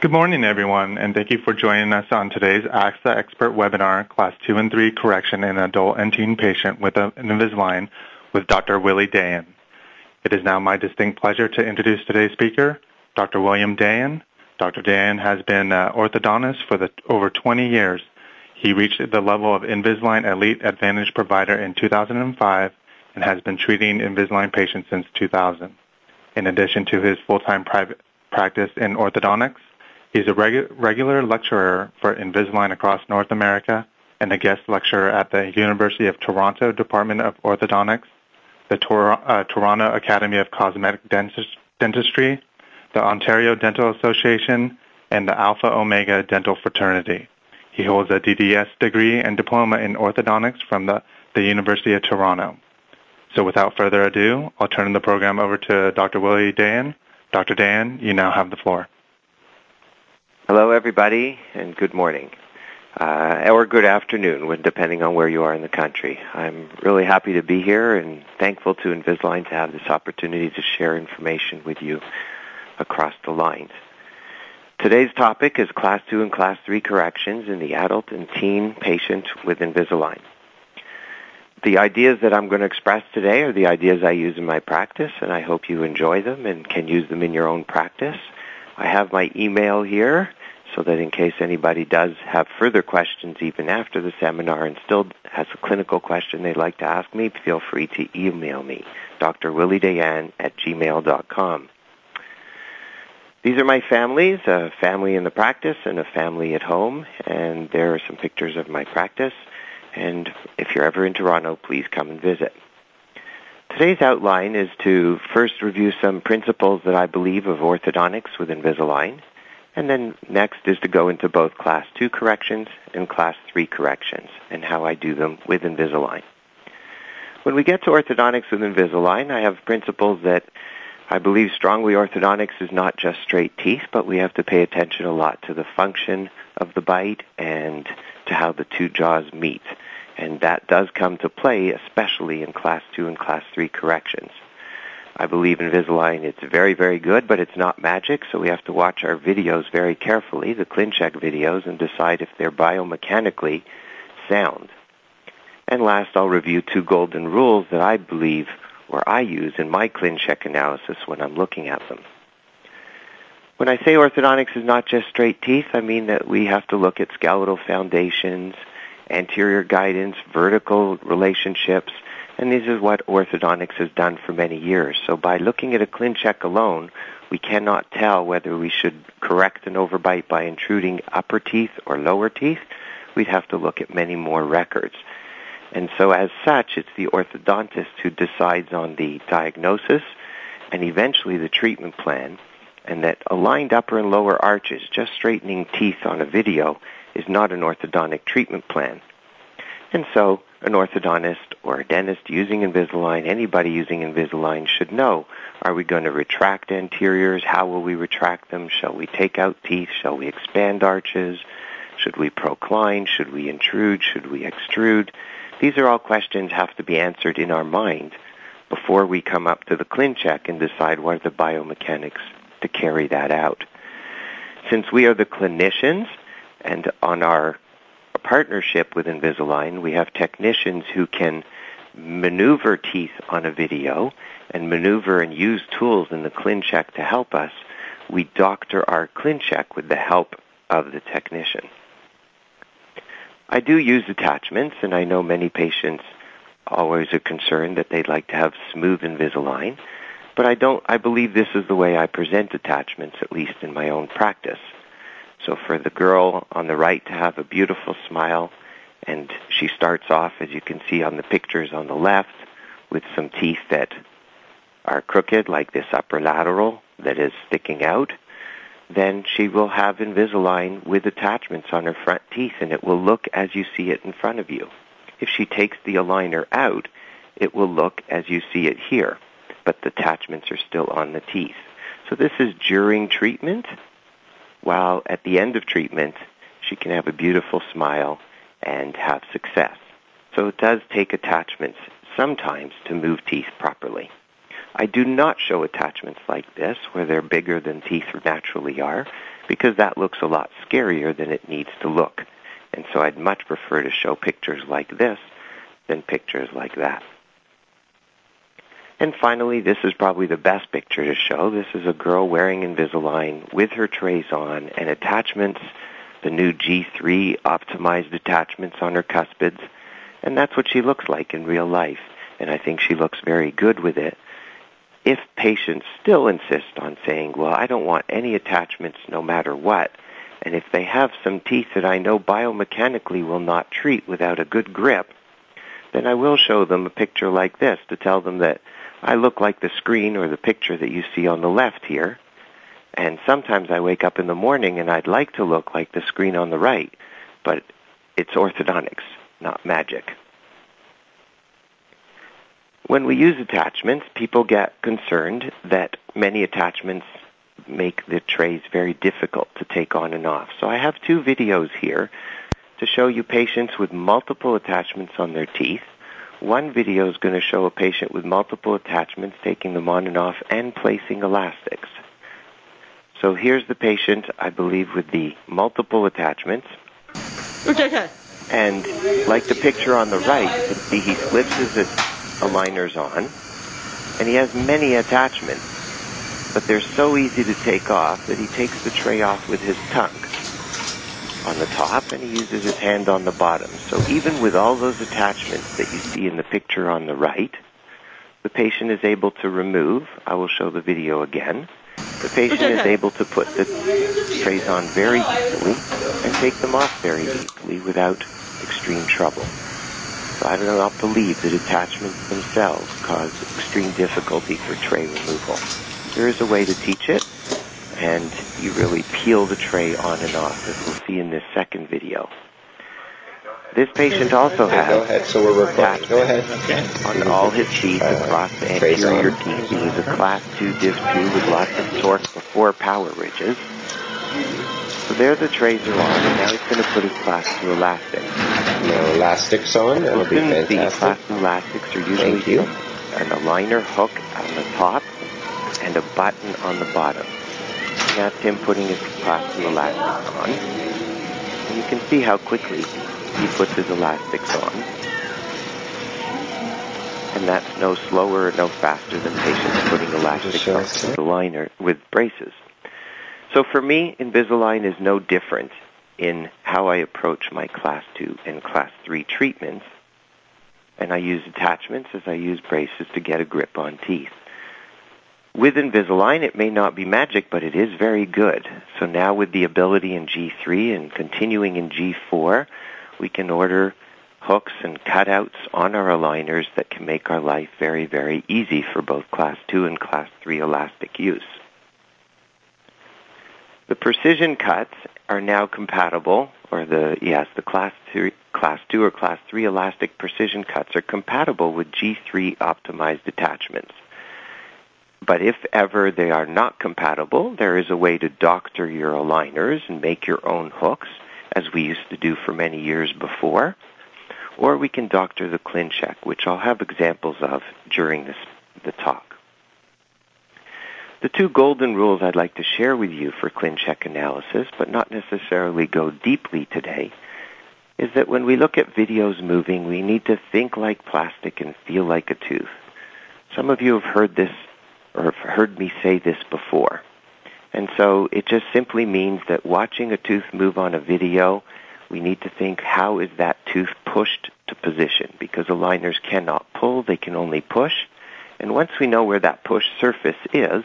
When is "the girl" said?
255.78-256.46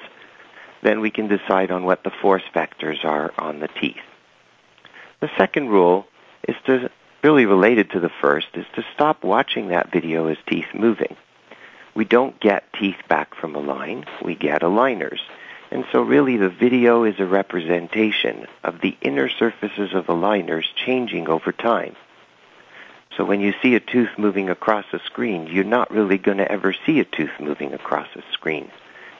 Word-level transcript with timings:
then 0.81 0.99
we 0.99 1.11
can 1.11 1.27
decide 1.27 1.71
on 1.71 1.85
what 1.85 2.03
the 2.03 2.11
force 2.21 2.43
vectors 2.53 3.03
are 3.05 3.33
on 3.37 3.59
the 3.59 3.69
teeth. 3.69 3.95
The 5.21 5.31
second 5.37 5.69
rule 5.69 6.05
is 6.47 6.55
to 6.65 6.91
really 7.23 7.45
related 7.45 7.91
to 7.91 8.01
the 8.01 8.11
first 8.21 8.47
is 8.53 8.65
to 8.75 8.85
stop 8.93 9.23
watching 9.23 9.69
that 9.69 9.91
video 9.91 10.27
as 10.27 10.37
teeth 10.45 10.67
moving. 10.73 11.15
We 11.95 12.05
don't 12.05 12.39
get 12.39 12.71
teeth 12.73 13.07
back 13.07 13.35
from 13.35 13.55
Align, 13.55 14.05
we 14.23 14.35
get 14.35 14.61
aligners. 14.61 15.19
And 15.71 15.85
so 15.91 16.01
really 16.01 16.37
the 16.37 16.49
video 16.49 17.03
is 17.03 17.19
a 17.19 17.25
representation 17.25 18.47
of 18.63 18.81
the 18.81 18.95
inner 19.01 19.29
surfaces 19.29 19.93
of 19.93 20.07
the 20.07 20.13
aligners 20.13 20.65
changing 20.75 21.27
over 21.27 21.51
time. 21.51 21.95
So 23.17 23.25
when 23.25 23.41
you 23.41 23.53
see 23.61 23.75
a 23.75 23.79
tooth 23.79 24.09
moving 24.17 24.49
across 24.49 24.85
a 24.91 24.99
screen, 24.99 25.47
you're 25.47 25.63
not 25.63 25.91
really 25.91 26.17
going 26.17 26.39
to 26.39 26.51
ever 26.51 26.73
see 26.85 26.99
a 26.99 27.05
tooth 27.05 27.39
moving 27.39 27.73
across 27.73 28.07
a 28.15 28.23
screen. 28.33 28.71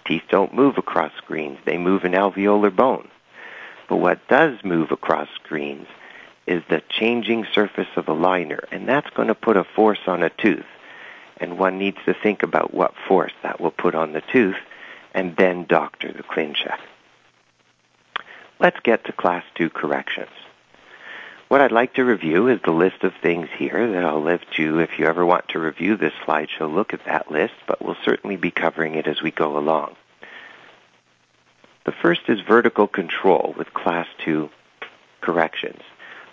Teeth 0.06 0.24
don't 0.30 0.54
move 0.54 0.78
across 0.78 1.12
screens, 1.18 1.60
they 1.66 1.78
move 1.78 2.04
in 2.06 2.14
alveolar 2.14 2.76
bone. 2.76 3.08
But 3.88 3.98
what 3.98 4.28
does 4.28 4.64
move 4.64 4.92
across 4.92 5.30
screens 5.36 5.88
is 6.48 6.64
the 6.70 6.82
changing 6.90 7.46
surface 7.54 7.88
of 7.96 8.08
a 8.10 8.14
liner, 8.14 8.64
and 8.72 8.88
that's 8.88 9.10
going 9.12 9.28
to 9.28 9.36
put 9.36 9.58
a 9.58 9.64
force 9.64 10.08
on 10.08 10.24
a 10.24 10.30
tooth. 10.30 10.66
And 11.38 11.58
one 11.58 11.78
needs 11.78 11.98
to 12.06 12.14
think 12.14 12.44
about 12.44 12.74
what 12.74 12.94
force 13.08 13.34
that 13.42 13.60
will 13.60 13.72
put 13.72 13.96
on 13.96 14.14
the 14.14 14.22
tooth 14.22 14.58
and 15.14 15.36
then 15.36 15.66
doctor 15.66 16.12
the 16.12 16.24
ClinCheck. 16.24 16.80
let's 18.64 18.80
get 18.80 19.04
to 19.06 19.12
class 19.12 19.44
2 19.56 19.70
corrections. 19.70 20.32
What 21.50 21.62
I'd 21.62 21.72
like 21.72 21.94
to 21.96 22.06
review 22.06 22.48
is 22.48 22.62
the 22.64 22.72
list 22.72 23.04
of 23.04 23.14
things 23.22 23.50
here 23.58 23.92
that 23.92 24.06
I'll 24.06 24.24
lift 24.24 24.58
you 24.58 24.80
if 24.80 24.98
you 24.98 25.06
ever 25.06 25.26
want 25.26 25.50
to 25.50 25.60
review 25.60 25.98
this 25.98 26.14
slideshow, 26.26 26.74
look 26.74 26.94
at 26.94 27.06
that 27.06 27.30
list, 27.30 27.54
but 27.68 27.84
we'll 27.84 27.98
certainly 28.06 28.38
be 28.38 28.50
covering 28.50 28.96
it 28.96 29.06
as 29.06 29.22
we 29.22 29.30
go 29.30 29.58
along. 29.58 29.96
The 31.86 31.92
first 31.92 32.22
is 32.30 32.40
vertical 32.40 32.88
control 32.88 33.54
with 33.58 33.74
class 33.74 34.08
2 34.24 34.50
corrections. 35.22 35.82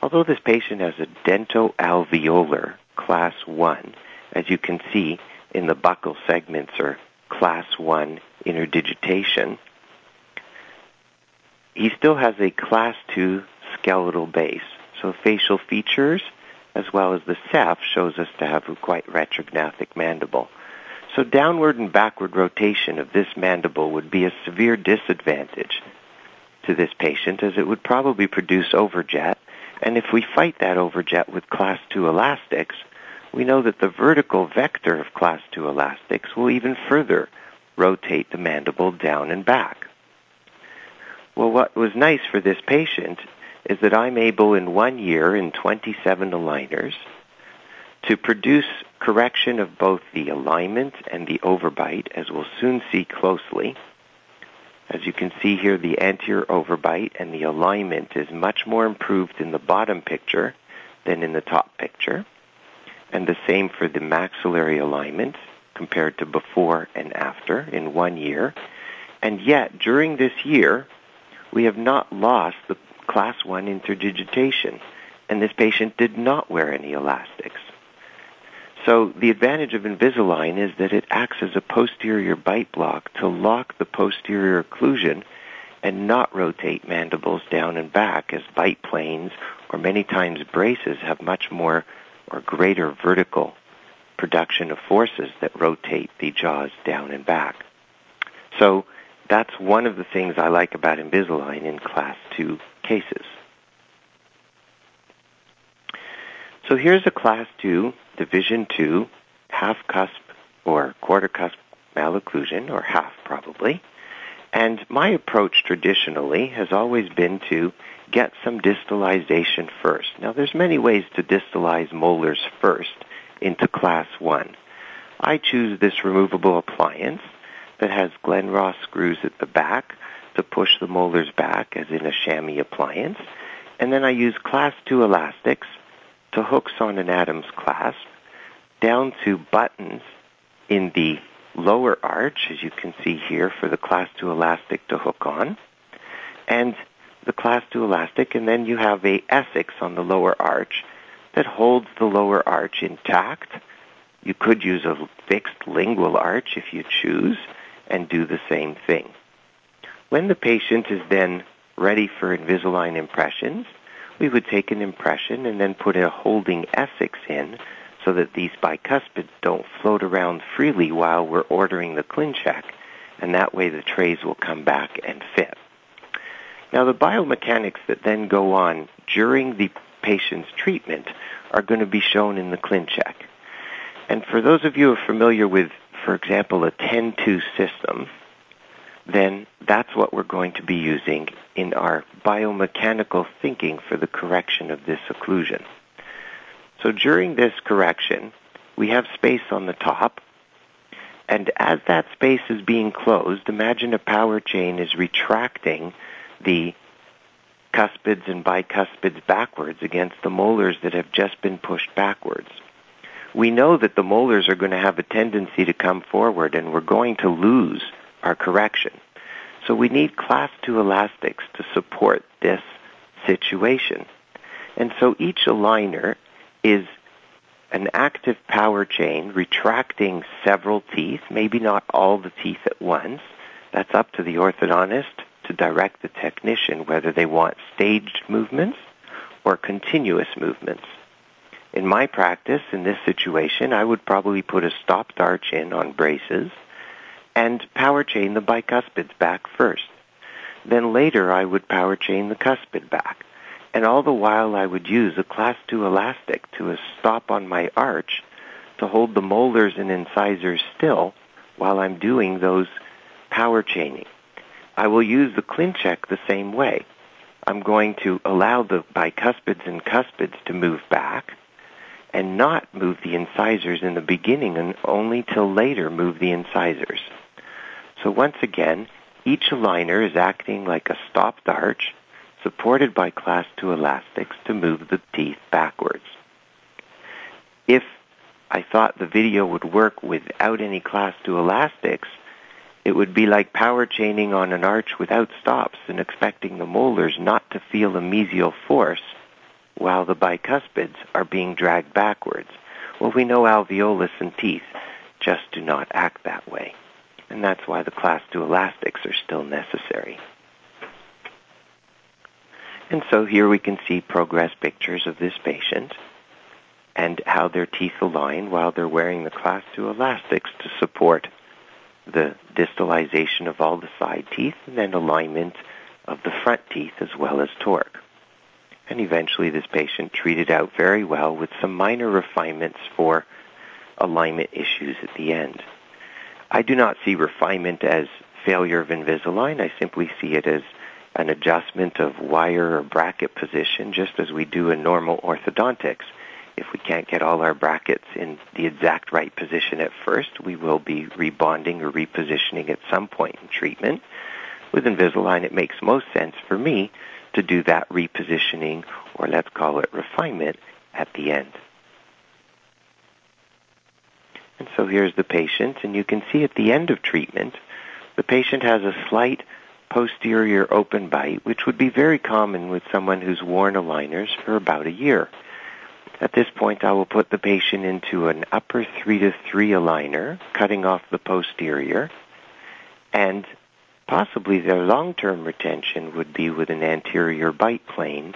Although 0.00 0.24
this 0.24 0.40
patient 0.42 0.80
has 0.80 0.94
a 0.98 1.06
dentoalveolar 1.28 2.74
class 2.96 3.34
1, 3.44 3.94
as 4.32 4.48
you 4.48 4.58
can 4.58 4.80
see 4.92 5.18
in 5.52 5.66
the 5.66 5.74
buccal 5.74 6.16
segments 6.26 6.72
or 6.78 6.98
class 7.28 7.66
1 7.78 8.20
interdigitation, 8.46 9.58
he 11.74 11.90
still 11.96 12.16
has 12.16 12.34
a 12.38 12.50
class 12.50 12.96
2 13.14 13.42
skeletal 13.78 14.26
base. 14.26 14.60
So 15.00 15.14
facial 15.24 15.58
features 15.58 16.22
as 16.74 16.84
well 16.92 17.14
as 17.14 17.22
the 17.26 17.36
ceph 17.50 17.78
shows 17.94 18.18
us 18.18 18.28
to 18.38 18.46
have 18.46 18.68
a 18.68 18.76
quite 18.76 19.06
retrognathic 19.06 19.96
mandible. 19.96 20.48
So 21.16 21.24
downward 21.24 21.78
and 21.78 21.92
backward 21.92 22.36
rotation 22.36 22.98
of 22.98 23.12
this 23.12 23.26
mandible 23.36 23.90
would 23.92 24.10
be 24.10 24.24
a 24.24 24.32
severe 24.44 24.76
disadvantage 24.76 25.82
to 26.66 26.74
this 26.74 26.90
patient 26.98 27.42
as 27.42 27.54
it 27.56 27.66
would 27.66 27.82
probably 27.82 28.26
produce 28.26 28.72
overjet. 28.72 29.36
And 29.82 29.96
if 29.96 30.12
we 30.12 30.24
fight 30.34 30.56
that 30.60 30.76
overjet 30.76 31.28
with 31.28 31.48
class 31.50 31.80
2 31.90 32.06
elastics, 32.08 32.76
we 33.32 33.44
know 33.44 33.62
that 33.62 33.78
the 33.78 33.88
vertical 33.88 34.46
vector 34.46 35.00
of 35.00 35.14
class 35.14 35.40
2 35.52 35.68
elastics 35.68 36.34
will 36.36 36.50
even 36.50 36.76
further 36.88 37.28
rotate 37.76 38.30
the 38.30 38.38
mandible 38.38 38.92
down 38.92 39.30
and 39.30 39.44
back. 39.44 39.86
Well, 41.36 41.50
what 41.50 41.76
was 41.76 41.94
nice 41.94 42.20
for 42.30 42.40
this 42.40 42.58
patient 42.66 43.18
is 43.64 43.78
that 43.80 43.94
I'm 43.94 44.18
able 44.18 44.54
in 44.54 44.74
one 44.74 44.98
year 44.98 45.36
in 45.36 45.52
27 45.52 46.30
aligners 46.32 46.94
to 48.08 48.16
produce 48.16 48.66
correction 48.98 49.60
of 49.60 49.78
both 49.78 50.00
the 50.12 50.30
alignment 50.30 50.94
and 51.10 51.26
the 51.26 51.38
overbite, 51.42 52.08
as 52.14 52.30
we'll 52.30 52.46
soon 52.60 52.82
see 52.90 53.04
closely. 53.04 53.76
As 54.88 55.06
you 55.06 55.12
can 55.12 55.32
see 55.40 55.56
here, 55.56 55.78
the 55.78 56.00
anterior 56.00 56.44
overbite 56.46 57.12
and 57.18 57.32
the 57.32 57.44
alignment 57.44 58.16
is 58.16 58.30
much 58.30 58.66
more 58.66 58.86
improved 58.86 59.40
in 59.40 59.52
the 59.52 59.58
bottom 59.58 60.02
picture 60.02 60.54
than 61.04 61.22
in 61.22 61.32
the 61.32 61.40
top 61.40 61.78
picture. 61.78 62.26
And 63.12 63.26
the 63.26 63.36
same 63.46 63.68
for 63.68 63.88
the 63.88 64.00
maxillary 64.00 64.78
alignment 64.78 65.36
compared 65.74 66.18
to 66.18 66.26
before 66.26 66.88
and 66.94 67.12
after 67.14 67.60
in 67.60 67.94
one 67.94 68.16
year. 68.16 68.54
And 69.22 69.40
yet, 69.40 69.78
during 69.78 70.16
this 70.16 70.44
year, 70.44 70.86
we 71.52 71.64
have 71.64 71.76
not 71.76 72.12
lost 72.12 72.56
the 72.68 72.76
class 73.06 73.44
1 73.44 73.66
interdigitation, 73.66 74.80
and 75.28 75.42
this 75.42 75.52
patient 75.52 75.96
did 75.96 76.16
not 76.16 76.50
wear 76.50 76.72
any 76.72 76.92
elastics. 76.92 77.60
So 78.86 79.12
the 79.16 79.30
advantage 79.30 79.74
of 79.74 79.82
Invisalign 79.82 80.58
is 80.58 80.70
that 80.78 80.92
it 80.92 81.04
acts 81.10 81.38
as 81.42 81.54
a 81.54 81.60
posterior 81.60 82.36
bite 82.36 82.72
block 82.72 83.12
to 83.14 83.28
lock 83.28 83.76
the 83.78 83.84
posterior 83.84 84.62
occlusion 84.62 85.22
and 85.82 86.06
not 86.06 86.34
rotate 86.34 86.88
mandibles 86.88 87.42
down 87.50 87.76
and 87.76 87.92
back 87.92 88.32
as 88.32 88.42
bite 88.54 88.82
planes 88.82 89.32
or 89.70 89.78
many 89.78 90.04
times 90.04 90.42
braces 90.52 90.98
have 91.00 91.20
much 91.20 91.50
more 91.50 91.84
or 92.30 92.40
greater 92.40 92.96
vertical 93.02 93.54
production 94.16 94.70
of 94.70 94.78
forces 94.88 95.30
that 95.40 95.58
rotate 95.58 96.10
the 96.18 96.30
jaws 96.30 96.70
down 96.84 97.10
and 97.10 97.24
back. 97.24 97.64
So 98.58 98.84
that's 99.28 99.58
one 99.58 99.86
of 99.86 99.96
the 99.96 100.04
things 100.04 100.34
I 100.36 100.48
like 100.48 100.74
about 100.74 100.98
Invisalign 100.98 101.64
in 101.64 101.78
class 101.78 102.16
2 102.36 102.58
cases. 102.82 103.24
So 106.68 106.76
here's 106.76 107.06
a 107.06 107.10
class 107.10 107.46
2, 107.58 107.92
division 108.16 108.66
2, 108.76 109.08
half 109.48 109.76
cusp 109.88 110.20
or 110.64 110.94
quarter 111.00 111.28
cusp 111.28 111.56
malocclusion, 111.96 112.70
or 112.70 112.82
half 112.82 113.12
probably. 113.24 113.82
And 114.52 114.84
my 114.88 115.08
approach 115.08 115.64
traditionally 115.64 116.48
has 116.48 116.72
always 116.72 117.08
been 117.08 117.40
to 117.50 117.72
get 118.10 118.32
some 118.44 118.60
distalization 118.60 119.68
first. 119.82 120.08
Now 120.20 120.32
there's 120.32 120.54
many 120.54 120.78
ways 120.78 121.04
to 121.16 121.22
distalize 121.22 121.92
molars 121.92 122.40
first 122.60 122.94
into 123.40 123.68
class 123.68 124.06
1. 124.18 124.56
I 125.20 125.38
choose 125.38 125.78
this 125.78 126.04
removable 126.04 126.58
appliance 126.58 127.22
that 127.78 127.90
has 127.90 128.10
Glenross 128.24 128.74
screws 128.82 129.18
at 129.22 129.38
the 129.38 129.46
back 129.46 129.94
to 130.34 130.42
push 130.42 130.78
the 130.80 130.86
molars 130.86 131.30
back 131.36 131.76
as 131.76 131.88
in 131.90 132.06
a 132.06 132.12
chamois 132.12 132.60
appliance. 132.60 133.18
And 133.78 133.92
then 133.92 134.04
I 134.04 134.10
use 134.10 134.34
class 134.42 134.74
2 134.86 135.02
elastics 135.02 135.66
to 136.32 136.42
hooks 136.42 136.72
on 136.80 136.98
an 136.98 137.10
Adams 137.10 137.46
clasp 137.56 137.98
down 138.80 139.12
to 139.24 139.38
buttons 139.38 140.02
in 140.68 140.92
the 140.94 141.18
lower 141.54 141.98
arch, 142.02 142.48
as 142.50 142.62
you 142.62 142.70
can 142.70 142.94
see 143.02 143.20
here 143.28 143.52
for 143.60 143.68
the 143.68 143.76
class 143.76 144.08
2 144.18 144.30
elastic 144.30 144.86
to 144.88 144.98
hook 144.98 145.26
on, 145.26 145.58
and 146.46 146.74
the 147.24 147.32
class 147.32 147.62
2 147.70 147.84
elastic, 147.84 148.34
and 148.34 148.48
then 148.48 148.66
you 148.66 148.76
have 148.76 149.04
a 149.04 149.20
Essix 149.30 149.68
on 149.80 149.94
the 149.94 150.02
lower 150.02 150.40
arch 150.40 150.84
that 151.34 151.46
holds 151.46 151.86
the 151.98 152.06
lower 152.06 152.46
arch 152.48 152.82
intact. 152.82 153.50
You 154.22 154.34
could 154.34 154.64
use 154.64 154.84
a 154.84 155.08
fixed 155.28 155.66
lingual 155.66 156.16
arch 156.16 156.56
if 156.56 156.72
you 156.72 156.84
choose 157.02 157.38
and 157.86 158.08
do 158.08 158.26
the 158.26 158.40
same 158.48 158.76
thing. 158.86 159.08
When 160.08 160.28
the 160.28 160.34
patient 160.34 160.86
is 160.90 161.00
then 161.08 161.44
ready 161.76 162.08
for 162.08 162.36
Invisalign 162.36 162.96
impressions, 162.96 163.66
we 164.18 164.28
would 164.28 164.46
take 164.46 164.70
an 164.70 164.82
impression 164.82 165.46
and 165.46 165.60
then 165.60 165.74
put 165.74 165.96
a 165.96 166.10
holding 166.10 166.64
Essix 166.74 167.14
in 167.28 167.58
so 168.04 168.12
that 168.14 168.32
these 168.34 168.50
bicuspids 168.62 169.28
don't 169.42 169.66
float 169.80 170.02
around 170.02 170.42
freely 170.56 170.90
while 170.90 171.26
we're 171.26 171.42
ordering 171.42 171.94
the 171.94 172.02
ClinCheck, 172.02 172.64
and 173.18 173.34
that 173.34 173.54
way 173.54 173.68
the 173.68 173.82
trays 173.82 174.22
will 174.24 174.34
come 174.34 174.64
back 174.64 175.00
and 175.04 175.22
fit. 175.36 175.56
Now 176.72 176.84
the 176.84 176.94
biomechanics 176.94 177.80
that 177.88 178.02
then 178.02 178.28
go 178.28 178.52
on 178.52 178.88
during 179.12 179.56
the 179.56 179.70
patient's 180.02 180.48
treatment 180.56 181.08
are 181.50 181.62
going 181.62 181.80
to 181.80 181.86
be 181.86 182.00
shown 182.00 182.38
in 182.38 182.50
the 182.50 182.56
ClinCheck. 182.56 183.14
And 184.08 184.24
for 184.24 184.40
those 184.40 184.64
of 184.64 184.76
you 184.76 184.86
who 184.86 184.92
are 185.00 185.06
familiar 185.06 185.46
with, 185.46 185.70
for 186.04 186.14
example, 186.14 186.64
a 186.64 186.70
10-2 186.70 187.42
system, 187.56 188.08
then 189.06 189.46
that's 189.66 189.94
what 189.94 190.12
we're 190.12 190.22
going 190.22 190.52
to 190.52 190.62
be 190.62 190.76
using 190.76 191.28
in 191.54 191.74
our 191.74 192.04
biomechanical 192.24 193.26
thinking 193.42 193.78
for 193.88 193.96
the 193.96 194.06
correction 194.06 194.70
of 194.70 194.86
this 194.86 195.00
occlusion. 195.08 195.62
So 196.82 196.92
during 196.92 197.34
this 197.34 197.52
correction, 197.64 198.32
we 198.76 198.88
have 198.88 199.06
space 199.14 199.42
on 199.50 199.66
the 199.66 199.72
top, 199.72 200.20
and 201.28 201.50
as 201.56 201.80
that 201.86 202.06
space 202.12 202.40
is 202.48 202.62
being 202.62 202.92
closed, 202.92 203.48
imagine 203.48 203.94
a 203.94 203.98
power 203.98 204.40
chain 204.40 204.78
is 204.78 204.94
retracting 204.94 205.92
the 206.44 206.74
cuspids 207.72 208.28
and 208.28 208.44
bicuspids 208.44 209.24
backwards 209.26 209.78
against 209.82 210.16
the 210.22 210.30
molars 210.30 210.76
that 210.82 210.94
have 210.94 211.12
just 211.12 211.40
been 211.40 211.58
pushed 211.58 211.94
backwards. 211.94 212.48
We 213.34 213.50
know 213.50 213.76
that 213.76 213.94
the 213.94 214.02
molars 214.02 214.48
are 214.48 214.56
going 214.56 214.72
to 214.72 214.78
have 214.78 214.98
a 214.98 215.04
tendency 215.04 215.64
to 215.64 215.72
come 215.72 216.00
forward 216.00 216.54
and 216.54 216.72
we're 216.72 216.80
going 216.80 217.16
to 217.16 217.28
lose 217.28 217.82
our 218.22 218.34
correction. 218.34 218.92
So 219.66 219.74
we 219.74 219.88
need 219.88 220.16
class 220.16 220.50
2 220.62 220.80
elastics 220.80 221.44
to 221.54 221.64
support 221.74 222.24
this 222.42 222.62
situation. 223.26 224.06
And 224.76 224.92
so 224.98 225.14
each 225.18 225.40
aligner 225.46 226.16
is 226.64 226.86
an 227.70 227.88
active 227.94 228.36
power 228.48 228.84
chain 228.84 229.32
retracting 229.32 230.24
several 230.44 230.82
teeth, 230.94 231.20
maybe 231.30 231.60
not 231.60 231.84
all 231.90 232.18
the 232.18 232.32
teeth 232.42 232.58
at 232.66 232.82
once. 232.82 233.20
That's 233.72 233.94
up 233.94 234.10
to 234.12 234.24
the 234.24 234.36
orthodontist 234.36 235.19
to 235.50 235.56
direct 235.56 236.00
the 236.00 236.08
technician 236.08 236.86
whether 236.86 237.10
they 237.10 237.26
want 237.26 237.56
staged 237.74 238.22
movements 238.28 238.78
or 239.44 239.56
continuous 239.56 240.28
movements. 240.38 240.84
In 241.72 241.86
my 241.86 242.06
practice, 242.06 242.62
in 242.72 242.84
this 242.84 242.98
situation, 243.04 243.72
I 243.72 243.82
would 243.82 244.06
probably 244.06 244.42
put 244.42 244.64
a 244.64 244.70
stopped 244.84 245.18
arch 245.18 245.52
in 245.52 245.72
on 245.72 245.92
braces 245.92 246.52
and 247.34 247.66
power 247.74 248.04
chain 248.04 248.34
the 248.34 248.40
bicuspids 248.40 249.10
back 249.18 249.46
first. 249.56 249.88
Then 250.64 250.92
later 250.92 251.32
I 251.32 251.44
would 251.44 251.66
power 251.68 251.96
chain 251.96 252.28
the 252.28 252.36
cuspid 252.36 252.88
back. 252.88 253.24
And 253.72 253.84
all 253.84 254.02
the 254.02 254.12
while 254.12 254.54
I 254.54 254.66
would 254.66 254.88
use 254.88 255.14
a 255.16 255.24
class 255.24 255.56
2 255.68 255.84
elastic 255.86 256.48
to 256.58 256.70
a 256.70 256.78
stop 256.98 257.30
on 257.30 257.48
my 257.48 257.70
arch 257.76 258.22
to 258.78 258.86
hold 258.86 259.14
the 259.14 259.22
molars 259.22 259.74
and 259.76 259.90
incisors 259.90 260.60
still 260.76 261.14
while 261.56 261.80
I'm 261.80 261.98
doing 261.98 262.38
those 262.38 262.68
power 263.30 263.62
chaining. 263.62 264.06
I 264.80 264.86
will 264.86 265.02
use 265.02 265.36
the 265.36 265.42
ClinCheck 265.42 266.06
the 266.08 266.18
same 266.26 266.54
way. 266.54 266.86
I'm 267.46 267.60
going 267.60 267.96
to 267.96 268.18
allow 268.24 268.62
the 268.62 268.82
bicuspids 268.96 269.68
and 269.68 269.84
cuspids 269.84 270.42
to 270.46 270.54
move 270.54 270.80
back 270.88 271.34
and 272.14 272.38
not 272.38 272.66
move 272.72 272.96
the 273.04 273.14
incisors 273.14 273.82
in 273.82 273.92
the 273.92 274.00
beginning 274.00 274.56
and 274.56 274.74
only 274.86 275.22
till 275.22 275.52
later 275.52 275.90
move 275.90 276.18
the 276.18 276.30
incisors. 276.30 277.00
So 278.02 278.10
once 278.10 278.36
again, 278.40 278.88
each 279.26 279.50
aligner 279.50 280.02
is 280.08 280.16
acting 280.16 280.64
like 280.64 280.88
a 280.88 280.96
stopped 281.10 281.46
arch 281.46 281.92
supported 282.42 282.94
by 282.94 283.10
class 283.10 283.44
2 283.58 283.74
elastics 283.74 284.34
to 284.46 284.54
move 284.54 284.88
the 284.88 285.02
teeth 285.12 285.36
backwards. 285.50 286.06
If 287.68 287.82
I 288.50 288.62
thought 288.62 288.98
the 288.98 289.06
video 289.06 289.44
would 289.44 289.64
work 289.64 290.02
without 290.02 290.62
any 290.62 290.80
class 290.80 291.14
2 291.24 291.38
elastics, 291.38 292.08
it 292.84 292.92
would 292.92 293.14
be 293.14 293.26
like 293.26 293.52
power 293.52 293.86
chaining 293.86 294.32
on 294.32 294.52
an 294.52 294.64
arch 294.64 294.98
without 294.98 295.30
stops 295.40 295.78
and 295.88 296.00
expecting 296.00 296.58
the 296.58 296.66
molars 296.66 297.16
not 297.18 297.48
to 297.50 297.60
feel 297.70 297.92
the 297.92 298.00
mesial 298.00 298.54
force 298.66 299.02
while 299.76 300.04
the 300.04 300.16
bicuspids 300.16 300.96
are 301.14 301.24
being 301.24 301.54
dragged 301.54 301.92
backwards. 301.92 302.50
Well, 303.00 303.12
we 303.14 303.24
know 303.24 303.42
alveolus 303.42 304.10
and 304.18 304.36
teeth 304.36 304.62
just 305.20 305.42
do 305.52 305.60
not 305.60 305.88
act 305.92 306.24
that 306.24 306.50
way. 306.50 306.74
And 307.28 307.44
that's 307.44 307.66
why 307.66 307.82
the 307.82 307.90
class 307.90 308.22
2 308.32 308.42
elastics 308.42 309.04
are 309.06 309.14
still 309.24 309.44
necessary. 309.44 310.18
And 312.90 313.02
so 313.10 313.24
here 313.24 313.48
we 313.48 313.58
can 313.58 313.78
see 313.86 314.00
progress 314.00 314.52
pictures 314.60 315.06
of 315.06 315.18
this 315.18 315.34
patient 315.44 315.94
and 316.96 317.22
how 317.24 317.48
their 317.48 317.66
teeth 317.66 317.92
align 318.00 318.50
while 318.50 318.72
they're 318.72 318.88
wearing 318.88 319.22
the 319.22 319.30
class 319.30 319.62
2 319.76 319.88
elastics 319.88 320.50
to 320.58 320.70
support 320.80 321.28
the 322.06 322.34
distalization 322.54 323.46
of 323.46 323.60
all 323.60 323.76
the 323.76 323.88
side 323.98 324.26
teeth 324.34 324.54
and 324.66 324.76
then 324.76 324.94
alignment 324.94 325.54
of 326.06 326.22
the 326.24 326.32
front 326.42 326.60
teeth 326.70 326.94
as 327.00 327.14
well 327.18 327.40
as 327.40 327.48
torque. 327.60 327.98
And 328.88 329.00
eventually 329.00 329.50
this 329.50 329.66
patient 329.66 330.12
treated 330.12 330.50
out 330.50 330.72
very 330.76 331.04
well 331.04 331.34
with 331.36 331.50
some 331.60 331.74
minor 331.74 332.10
refinements 332.10 332.78
for 332.96 333.24
alignment 333.98 334.50
issues 334.52 334.96
at 335.02 335.14
the 335.16 335.32
end. 335.32 335.62
I 336.50 336.62
do 336.62 336.74
not 336.74 336.96
see 337.04 337.14
refinement 337.14 337.84
as 337.84 338.08
failure 338.44 338.80
of 338.80 338.88
Invisalign. 338.88 339.60
I 339.60 339.72
simply 339.78 340.10
see 340.20 340.34
it 340.34 340.46
as 340.46 340.62
an 341.14 341.28
adjustment 341.28 342.00
of 342.00 342.18
wire 342.18 342.78
or 342.78 342.82
bracket 342.82 343.34
position 343.34 343.92
just 343.92 344.18
as 344.18 344.32
we 344.32 344.44
do 344.44 344.70
in 344.70 344.82
normal 344.82 345.18
orthodontics. 345.18 346.04
If 346.60 346.72
we 346.74 346.78
can't 346.78 347.08
get 347.08 347.22
all 347.22 347.40
our 347.40 347.54
brackets 347.54 348.04
in 348.14 348.38
the 348.54 348.66
exact 348.66 349.12
right 349.12 349.34
position 349.34 349.80
at 349.80 349.92
first, 350.04 350.40
we 350.40 350.56
will 350.56 350.78
be 350.78 351.06
rebonding 351.06 351.80
or 351.80 351.90
repositioning 351.90 352.68
at 352.68 352.78
some 352.90 353.08
point 353.08 353.36
in 353.40 353.48
treatment. 353.48 354.02
With 354.70 354.84
Invisalign, 354.84 355.44
it 355.44 355.54
makes 355.54 355.76
most 355.80 356.04
sense 356.12 356.36
for 356.46 356.58
me 356.58 356.92
to 357.32 357.42
do 357.42 357.62
that 357.62 357.88
repositioning, 357.88 358.84
or 359.14 359.26
let's 359.26 359.48
call 359.48 359.78
it 359.78 359.90
refinement, 359.92 360.58
at 360.92 361.08
the 361.14 361.32
end. 361.32 361.50
And 364.58 364.68
so 364.76 364.86
here's 364.86 365.14
the 365.14 365.24
patient, 365.24 365.78
and 365.82 365.96
you 365.96 366.04
can 366.04 366.22
see 366.30 366.44
at 366.44 366.54
the 366.56 366.72
end 366.72 366.90
of 366.90 367.00
treatment, 367.00 367.54
the 368.16 368.22
patient 368.22 368.64
has 368.64 368.82
a 368.82 368.94
slight 369.08 369.44
posterior 369.88 370.70
open 370.70 371.08
bite, 371.08 371.42
which 371.46 371.64
would 371.64 371.78
be 371.78 371.88
very 371.88 372.18
common 372.18 372.68
with 372.68 372.82
someone 372.92 373.22
who's 373.22 373.42
worn 373.42 373.74
aligners 373.74 374.28
for 374.44 374.56
about 374.56 374.86
a 374.86 374.92
year. 374.92 375.30
At 376.20 376.32
this 376.32 376.48
point, 376.54 376.84
I 376.84 376.92
will 376.92 377.06
put 377.06 377.30
the 377.30 377.38
patient 377.38 377.84
into 377.84 378.28
an 378.28 378.44
upper 378.52 378.84
3 378.84 379.18
to 379.20 379.34
3 379.50 379.70
aligner, 379.70 380.38
cutting 380.52 380.84
off 380.84 381.02
the 381.10 381.18
posterior, 381.18 382.10
and 383.12 383.46
possibly 384.06 384.60
their 384.60 384.84
long-term 384.84 385.44
retention 385.44 386.14
would 386.16 386.34
be 386.34 386.50
with 386.50 386.68
an 386.68 386.82
anterior 386.82 387.52
bite 387.52 387.86
plane 387.86 388.34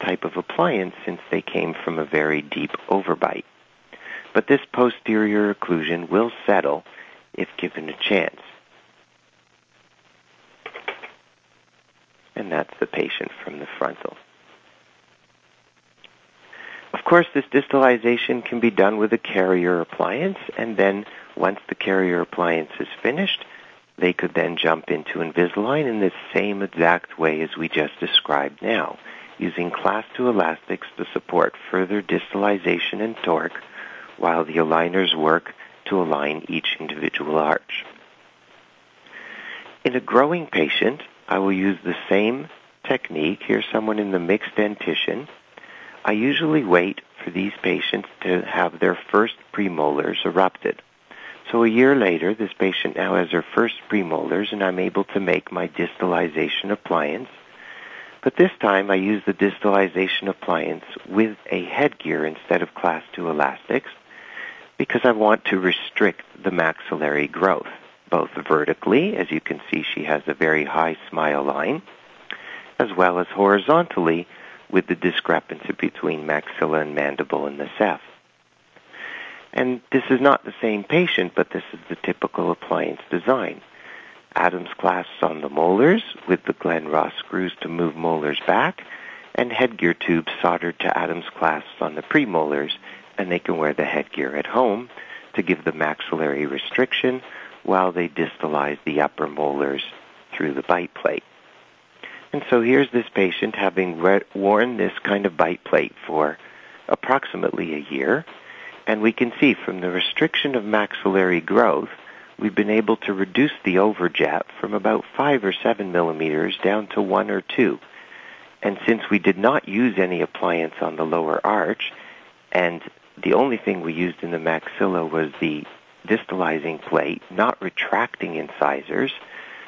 type 0.00 0.24
of 0.24 0.36
appliance 0.36 0.94
since 1.06 1.20
they 1.30 1.40
came 1.40 1.72
from 1.72 1.98
a 1.98 2.04
very 2.04 2.42
deep 2.42 2.72
overbite. 2.88 3.44
But 4.34 4.46
this 4.46 4.60
posterior 4.72 5.54
occlusion 5.54 6.10
will 6.10 6.30
settle 6.44 6.84
if 7.32 7.48
given 7.56 7.88
a 7.88 7.96
chance. 7.96 8.40
And 12.36 12.52
that's 12.52 12.74
the 12.80 12.86
patient 12.86 13.30
from 13.42 13.60
the 13.60 13.68
frontal. 13.78 14.16
Of 16.94 17.02
course, 17.02 17.26
this 17.34 17.44
distalization 17.46 18.44
can 18.44 18.60
be 18.60 18.70
done 18.70 18.98
with 18.98 19.12
a 19.12 19.18
Carriere 19.18 19.80
appliance, 19.80 20.38
and 20.56 20.76
then 20.76 21.04
once 21.36 21.58
the 21.68 21.74
Carriere 21.74 22.20
appliance 22.20 22.70
is 22.78 22.86
finished, 23.02 23.44
they 23.98 24.12
could 24.12 24.32
then 24.32 24.56
jump 24.56 24.88
into 24.92 25.18
Invisalign 25.18 25.86
in 25.86 25.98
the 25.98 26.12
same 26.32 26.62
exact 26.62 27.18
way 27.18 27.40
as 27.40 27.56
we 27.56 27.68
just 27.68 27.98
described 27.98 28.62
now, 28.62 28.96
using 29.38 29.72
class 29.72 30.04
2 30.16 30.28
elastics 30.28 30.86
to 30.96 31.04
support 31.12 31.56
further 31.68 32.00
distalization 32.00 33.00
and 33.00 33.16
torque 33.24 33.60
while 34.16 34.44
the 34.44 34.58
aligners 34.58 35.16
work 35.16 35.52
to 35.86 36.00
align 36.00 36.44
each 36.48 36.76
individual 36.78 37.38
arch. 37.38 37.84
In 39.84 39.96
a 39.96 40.00
growing 40.00 40.46
patient, 40.46 41.02
I 41.28 41.40
will 41.40 41.52
use 41.52 41.78
the 41.82 41.96
same 42.08 42.48
technique. 42.84 43.42
Here's 43.44 43.66
someone 43.72 43.98
in 43.98 44.12
the 44.12 44.20
mixed 44.20 44.54
dentition. 44.54 45.26
I 46.04 46.12
usually 46.12 46.64
wait 46.64 47.00
for 47.24 47.30
these 47.30 47.52
patients 47.62 48.08
to 48.20 48.42
have 48.42 48.78
their 48.78 48.98
first 49.10 49.36
premolars 49.52 50.24
erupted. 50.24 50.82
So 51.50 51.64
a 51.64 51.68
year 51.68 51.94
later, 51.94 52.34
this 52.34 52.52
patient 52.52 52.96
now 52.96 53.14
has 53.14 53.30
her 53.30 53.44
first 53.54 53.76
premolars, 53.88 54.52
and 54.52 54.62
I'm 54.62 54.78
able 54.78 55.04
to 55.04 55.20
make 55.20 55.50
my 55.50 55.68
distalization 55.68 56.70
appliance. 56.70 57.28
But 58.22 58.36
this 58.36 58.50
time 58.60 58.90
I 58.90 58.96
use 58.96 59.22
the 59.24 59.34
distalization 59.34 60.28
appliance 60.28 60.84
with 61.08 61.36
a 61.50 61.64
headgear 61.64 62.24
instead 62.26 62.62
of 62.62 62.74
class 62.74 63.02
2 63.12 63.30
elastics 63.30 63.90
because 64.76 65.02
I 65.04 65.12
want 65.12 65.44
to 65.46 65.58
restrict 65.58 66.22
the 66.42 66.50
maxillary 66.50 67.28
growth, 67.28 67.68
both 68.10 68.30
vertically, 68.48 69.16
as 69.16 69.30
you 69.30 69.40
can 69.40 69.60
see 69.70 69.82
she 69.82 70.04
has 70.04 70.22
a 70.26 70.34
very 70.34 70.64
high 70.64 70.96
smile 71.08 71.44
line, 71.44 71.82
as 72.78 72.92
well 72.92 73.18
as 73.18 73.26
horizontally 73.28 74.26
with 74.70 74.86
the 74.86 74.94
discrepancy 74.94 75.72
between 75.72 76.26
maxilla 76.26 76.82
and 76.82 76.94
mandible 76.94 77.46
in 77.46 77.58
the 77.58 77.70
ceph. 77.78 78.00
And 79.52 79.80
this 79.92 80.04
is 80.10 80.20
not 80.20 80.44
the 80.44 80.54
same 80.60 80.82
patient, 80.82 81.32
but 81.34 81.50
this 81.50 81.62
is 81.72 81.78
the 81.88 81.96
typical 81.96 82.50
appliance 82.50 83.00
design. 83.10 83.60
Adams 84.34 84.70
clasps 84.78 85.22
on 85.22 85.40
the 85.40 85.48
molars 85.48 86.02
with 86.28 86.44
the 86.44 86.54
Glen 86.54 86.88
Ross 86.88 87.12
screws 87.18 87.52
to 87.60 87.68
move 87.68 87.94
molars 87.94 88.40
back, 88.46 88.82
and 89.36 89.52
headgear 89.52 89.94
tubes 89.94 90.32
soldered 90.42 90.78
to 90.80 90.98
Adams 90.98 91.26
clasps 91.36 91.80
on 91.80 91.94
the 91.94 92.02
premolars 92.02 92.72
and 93.18 93.30
they 93.30 93.38
can 93.38 93.58
wear 93.58 93.72
the 93.72 93.84
headgear 93.84 94.34
at 94.36 94.46
home 94.46 94.88
to 95.34 95.42
give 95.42 95.64
the 95.64 95.72
maxillary 95.72 96.46
restriction 96.46 97.22
while 97.62 97.92
they 97.92 98.08
distalize 98.08 98.78
the 98.84 99.00
upper 99.00 99.26
molars 99.26 99.82
through 100.32 100.52
the 100.52 100.62
bite 100.62 100.92
plate. 100.94 101.24
And 102.34 102.42
so 102.50 102.62
here's 102.62 102.90
this 102.90 103.06
patient 103.14 103.54
having 103.54 104.00
re- 104.00 104.22
worn 104.34 104.76
this 104.76 104.98
kind 105.04 105.24
of 105.24 105.36
bite 105.36 105.62
plate 105.62 105.94
for 106.04 106.36
approximately 106.88 107.74
a 107.74 107.94
year, 107.94 108.24
and 108.88 109.00
we 109.00 109.12
can 109.12 109.32
see 109.38 109.54
from 109.54 109.80
the 109.80 109.92
restriction 109.92 110.56
of 110.56 110.64
maxillary 110.64 111.40
growth, 111.40 111.90
we've 112.36 112.56
been 112.56 112.70
able 112.70 112.96
to 112.96 113.14
reduce 113.14 113.52
the 113.62 113.76
overjet 113.76 114.46
from 114.58 114.74
about 114.74 115.04
5 115.16 115.44
or 115.44 115.52
7 115.52 115.92
millimeters 115.92 116.58
down 116.58 116.88
to 116.88 117.00
1 117.00 117.30
or 117.30 117.40
2. 117.40 117.78
And 118.64 118.80
since 118.84 119.08
we 119.08 119.20
did 119.20 119.38
not 119.38 119.68
use 119.68 119.96
any 119.96 120.20
appliance 120.20 120.74
on 120.80 120.96
the 120.96 121.06
lower 121.06 121.40
arch, 121.46 121.92
and 122.50 122.82
the 123.16 123.34
only 123.34 123.58
thing 123.58 123.80
we 123.80 123.92
used 123.92 124.24
in 124.24 124.32
the 124.32 124.38
maxilla 124.38 125.08
was 125.08 125.30
the 125.40 125.64
distalizing 126.08 126.82
plate, 126.82 127.22
not 127.30 127.62
retracting 127.62 128.34
incisors, 128.34 129.12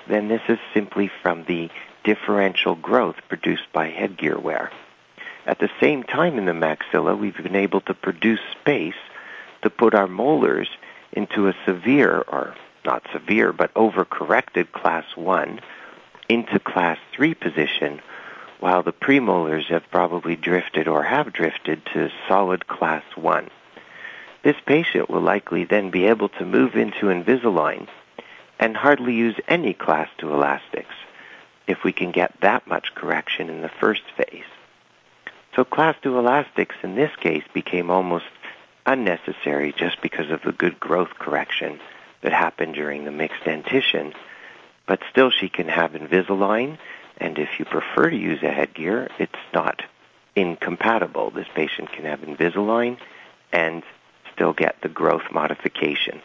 then 0.08 0.26
this 0.26 0.42
is 0.48 0.58
simply 0.74 1.08
from 1.22 1.44
the 1.44 1.70
differential 2.06 2.76
growth 2.76 3.16
produced 3.28 3.66
by 3.72 3.88
headgear 3.88 4.38
wear. 4.38 4.70
At 5.44 5.58
the 5.58 5.70
same 5.80 6.04
time 6.04 6.38
in 6.38 6.44
the 6.46 6.52
maxilla, 6.52 7.18
we've 7.18 7.36
been 7.36 7.56
able 7.56 7.80
to 7.82 7.94
produce 7.94 8.38
space 8.52 8.94
to 9.62 9.70
put 9.70 9.92
our 9.92 10.06
molars 10.06 10.68
into 11.12 11.48
a 11.48 11.54
severe, 11.64 12.22
or 12.28 12.54
not 12.84 13.02
severe, 13.12 13.52
but 13.52 13.74
overcorrected 13.74 14.70
class 14.70 15.04
1 15.16 15.60
into 16.28 16.60
class 16.60 16.98
3 17.12 17.34
position 17.34 18.00
while 18.60 18.84
the 18.84 18.92
premolars 18.92 19.66
have 19.66 19.90
probably 19.90 20.36
drifted 20.36 20.86
or 20.86 21.02
have 21.02 21.32
drifted 21.32 21.84
to 21.92 22.10
solid 22.28 22.68
class 22.68 23.02
1. 23.16 23.50
This 24.44 24.56
patient 24.64 25.10
will 25.10 25.22
likely 25.22 25.64
then 25.64 25.90
be 25.90 26.06
able 26.06 26.28
to 26.28 26.44
move 26.44 26.76
into 26.76 27.06
Invisalign 27.06 27.88
and 28.60 28.76
hardly 28.76 29.14
use 29.14 29.34
any 29.48 29.74
class 29.74 30.08
2 30.18 30.32
elastics 30.32 30.94
if 31.66 31.84
we 31.84 31.92
can 31.92 32.10
get 32.10 32.40
that 32.40 32.66
much 32.66 32.94
correction 32.94 33.50
in 33.50 33.62
the 33.62 33.70
first 33.80 34.02
phase. 34.16 34.44
So 35.54 35.64
class 35.64 35.96
2 36.02 36.18
elastics 36.18 36.76
in 36.82 36.94
this 36.94 37.14
case 37.16 37.44
became 37.52 37.90
almost 37.90 38.26
unnecessary 38.84 39.74
just 39.76 40.00
because 40.00 40.30
of 40.30 40.42
the 40.42 40.52
good 40.52 40.78
growth 40.78 41.18
correction 41.18 41.80
that 42.22 42.32
happened 42.32 42.74
during 42.74 43.04
the 43.04 43.10
mixed 43.10 43.44
dentition. 43.44 44.12
But 44.86 45.00
still 45.10 45.30
she 45.30 45.48
can 45.48 45.68
have 45.68 45.92
Invisalign 45.92 46.78
and 47.18 47.38
if 47.38 47.58
you 47.58 47.64
prefer 47.64 48.10
to 48.10 48.16
use 48.16 48.42
a 48.42 48.50
headgear, 48.52 49.08
it's 49.18 49.32
not 49.54 49.82
incompatible. 50.34 51.30
This 51.30 51.48
patient 51.54 51.90
can 51.92 52.04
have 52.04 52.20
Invisalign 52.20 52.98
and 53.52 53.82
still 54.34 54.52
get 54.52 54.76
the 54.82 54.88
growth 54.88 55.32
modification. 55.32 56.20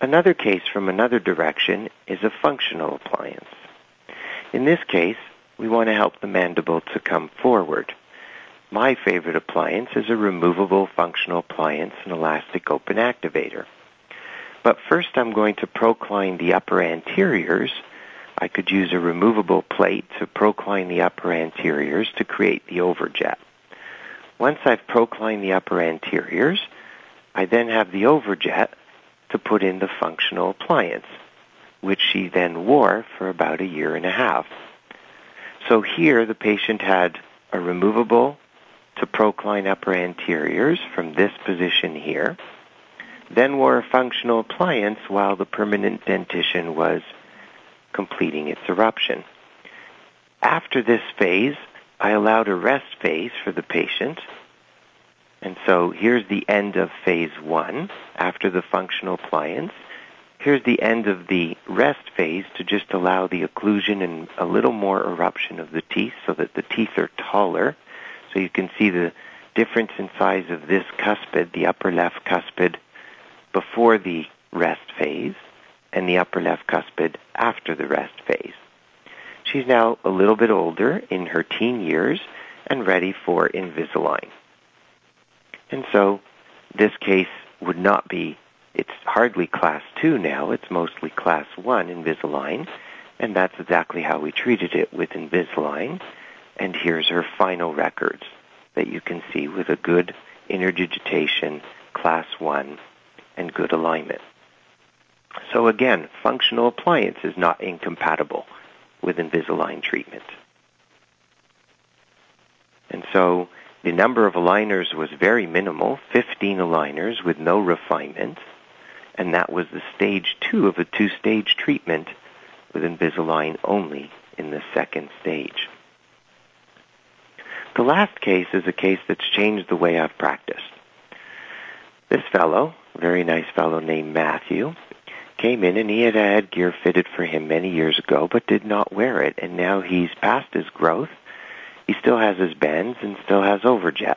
Another 0.00 0.34
case 0.34 0.62
from 0.70 0.88
another 0.88 1.18
direction 1.18 1.88
is 2.06 2.22
a 2.22 2.30
functional 2.42 2.94
appliance. 2.94 3.48
In 4.52 4.64
this 4.64 4.82
case, 4.88 5.16
we 5.58 5.68
want 5.68 5.88
to 5.88 5.94
help 5.94 6.20
the 6.20 6.26
mandible 6.26 6.80
to 6.92 7.00
come 7.00 7.30
forward. 7.42 7.94
My 8.70 8.94
favorite 8.94 9.36
appliance 9.36 9.90
is 9.94 10.08
a 10.08 10.16
removable 10.16 10.88
functional 10.94 11.40
appliance, 11.40 11.94
an 12.04 12.12
elastic 12.12 12.70
open 12.70 12.96
activator. 12.96 13.66
But 14.62 14.78
first 14.88 15.10
I'm 15.16 15.32
going 15.32 15.56
to 15.56 15.66
procline 15.66 16.38
the 16.38 16.54
upper 16.54 16.82
anteriors. 16.82 17.70
I 18.38 18.48
could 18.48 18.70
use 18.70 18.92
a 18.92 18.98
removable 18.98 19.62
plate 19.62 20.04
to 20.18 20.26
procline 20.26 20.88
the 20.88 21.02
upper 21.02 21.32
anteriors 21.32 22.08
to 22.16 22.24
create 22.24 22.66
the 22.66 22.78
overjet. 22.78 23.36
Once 24.38 24.58
I've 24.64 24.86
proclined 24.86 25.42
the 25.42 25.54
upper 25.54 25.80
anteriors, 25.80 26.60
I 27.34 27.46
then 27.46 27.68
have 27.68 27.90
the 27.90 28.04
overjet 28.04 28.68
to 29.30 29.38
put 29.38 29.62
in 29.62 29.78
the 29.78 29.90
functional 30.00 30.50
appliance, 30.50 31.06
which 31.80 32.00
she 32.00 32.28
then 32.28 32.66
wore 32.66 33.04
for 33.16 33.28
about 33.28 33.60
a 33.60 33.66
year 33.66 33.94
and 33.94 34.06
a 34.06 34.10
half. 34.10 34.46
So 35.68 35.80
here 35.80 36.26
the 36.26 36.34
patient 36.34 36.80
had 36.80 37.18
a 37.52 37.60
removable 37.60 38.38
to 38.96 39.06
procline 39.06 39.66
upper 39.66 39.94
anteriors 39.94 40.80
from 40.94 41.14
this 41.14 41.32
position 41.44 41.94
here, 41.94 42.36
then 43.30 43.58
wore 43.58 43.78
a 43.78 43.82
functional 43.82 44.40
appliance 44.40 44.98
while 45.08 45.36
the 45.36 45.46
permanent 45.46 46.04
dentition 46.04 46.74
was 46.74 47.02
completing 47.92 48.48
its 48.48 48.60
eruption. 48.68 49.24
After 50.42 50.82
this 50.82 51.02
phase, 51.18 51.56
I 52.00 52.10
allowed 52.10 52.48
a 52.48 52.54
rest 52.54 52.96
phase 53.00 53.32
for 53.44 53.52
the 53.52 53.62
patient. 53.62 54.18
And 55.42 55.56
so 55.66 55.90
here's 55.90 56.28
the 56.28 56.48
end 56.48 56.76
of 56.76 56.90
phase 57.04 57.30
one 57.42 57.90
after 58.16 58.50
the 58.50 58.62
functional 58.62 59.14
appliance. 59.14 59.72
Here's 60.38 60.62
the 60.62 60.80
end 60.80 61.08
of 61.08 61.26
the 61.26 61.56
rest 61.68 62.10
phase 62.16 62.44
to 62.56 62.64
just 62.64 62.92
allow 62.92 63.26
the 63.26 63.42
occlusion 63.42 64.02
and 64.02 64.28
a 64.38 64.46
little 64.46 64.72
more 64.72 65.02
eruption 65.02 65.58
of 65.58 65.72
the 65.72 65.82
teeth 65.82 66.12
so 66.26 66.32
that 66.34 66.54
the 66.54 66.62
teeth 66.62 66.96
are 66.96 67.10
taller. 67.16 67.76
So 68.32 68.38
you 68.38 68.48
can 68.48 68.70
see 68.78 68.90
the 68.90 69.12
difference 69.54 69.90
in 69.98 70.08
size 70.16 70.48
of 70.50 70.68
this 70.68 70.84
cuspid, 70.96 71.52
the 71.52 71.66
upper 71.66 71.90
left 71.90 72.24
cuspid 72.24 72.76
before 73.52 73.98
the 73.98 74.26
rest 74.52 74.92
phase 74.96 75.34
and 75.92 76.08
the 76.08 76.18
upper 76.18 76.40
left 76.40 76.66
cuspid 76.68 77.16
after 77.34 77.74
the 77.74 77.88
rest 77.88 78.20
phase. 78.26 78.54
She's 79.42 79.66
now 79.66 79.98
a 80.04 80.10
little 80.10 80.36
bit 80.36 80.50
older 80.50 81.02
in 81.10 81.26
her 81.26 81.42
teen 81.42 81.80
years 81.80 82.20
and 82.66 82.86
ready 82.86 83.14
for 83.24 83.48
Invisalign. 83.48 84.28
And 85.70 85.84
so 85.90 86.20
this 86.74 86.92
case 87.00 87.28
would 87.60 87.78
not 87.78 88.08
be, 88.08 88.38
it's 88.78 88.90
hardly 89.04 89.48
class 89.48 89.82
2 90.00 90.18
now, 90.18 90.52
it's 90.52 90.70
mostly 90.70 91.10
class 91.10 91.46
1 91.56 91.88
Invisalign, 91.88 92.68
and 93.18 93.34
that's 93.34 93.58
exactly 93.58 94.02
how 94.02 94.20
we 94.20 94.30
treated 94.30 94.74
it 94.74 94.92
with 94.92 95.10
Invisalign. 95.10 96.00
And 96.56 96.76
here's 96.76 97.08
her 97.08 97.26
final 97.36 97.74
records 97.74 98.22
that 98.74 98.86
you 98.86 99.00
can 99.00 99.22
see 99.32 99.48
with 99.48 99.68
a 99.68 99.76
good 99.76 100.14
interdigitation, 100.48 101.60
class 101.92 102.26
1, 102.38 102.78
and 103.36 103.52
good 103.52 103.72
alignment. 103.72 104.20
So 105.52 105.66
again, 105.66 106.08
functional 106.22 106.68
appliance 106.68 107.18
is 107.24 107.36
not 107.36 107.60
incompatible 107.60 108.46
with 109.02 109.16
Invisalign 109.16 109.82
treatment. 109.82 110.24
And 112.90 113.04
so 113.12 113.48
the 113.82 113.92
number 113.92 114.26
of 114.26 114.34
aligners 114.34 114.94
was 114.94 115.10
very 115.18 115.46
minimal, 115.46 115.98
15 116.12 116.58
aligners 116.58 117.24
with 117.24 117.38
no 117.38 117.58
refinement, 117.58 118.38
and 119.18 119.34
that 119.34 119.52
was 119.52 119.66
the 119.72 119.82
stage 119.96 120.36
two 120.40 120.68
of 120.68 120.78
a 120.78 120.84
two-stage 120.84 121.56
treatment 121.56 122.08
with 122.72 122.84
Invisalign 122.84 123.58
only 123.64 124.10
in 124.38 124.50
the 124.50 124.62
second 124.72 125.10
stage. 125.20 125.68
The 127.76 127.82
last 127.82 128.20
case 128.20 128.46
is 128.52 128.66
a 128.66 128.72
case 128.72 129.00
that's 129.08 129.28
changed 129.28 129.68
the 129.68 129.76
way 129.76 129.98
I've 129.98 130.16
practiced. 130.16 130.62
This 132.08 132.22
fellow, 132.32 132.74
very 132.96 133.24
nice 133.24 133.46
fellow 133.54 133.80
named 133.80 134.14
Matthew, 134.14 134.74
came 135.36 135.62
in 135.62 135.76
and 135.76 135.90
he 135.90 136.02
had 136.02 136.16
a 136.16 136.20
headgear 136.20 136.74
fitted 136.82 137.06
for 137.14 137.24
him 137.24 137.46
many 137.46 137.70
years 137.70 137.98
ago 137.98 138.28
but 138.30 138.46
did 138.46 138.64
not 138.64 138.92
wear 138.92 139.22
it 139.22 139.38
and 139.38 139.56
now 139.56 139.80
he's 139.80 140.10
past 140.20 140.52
his 140.52 140.68
growth. 140.70 141.10
He 141.86 141.94
still 142.00 142.18
has 142.18 142.36
his 142.36 142.54
bends 142.54 142.98
and 143.02 143.16
still 143.24 143.42
has 143.42 143.60
overjet. 143.60 144.16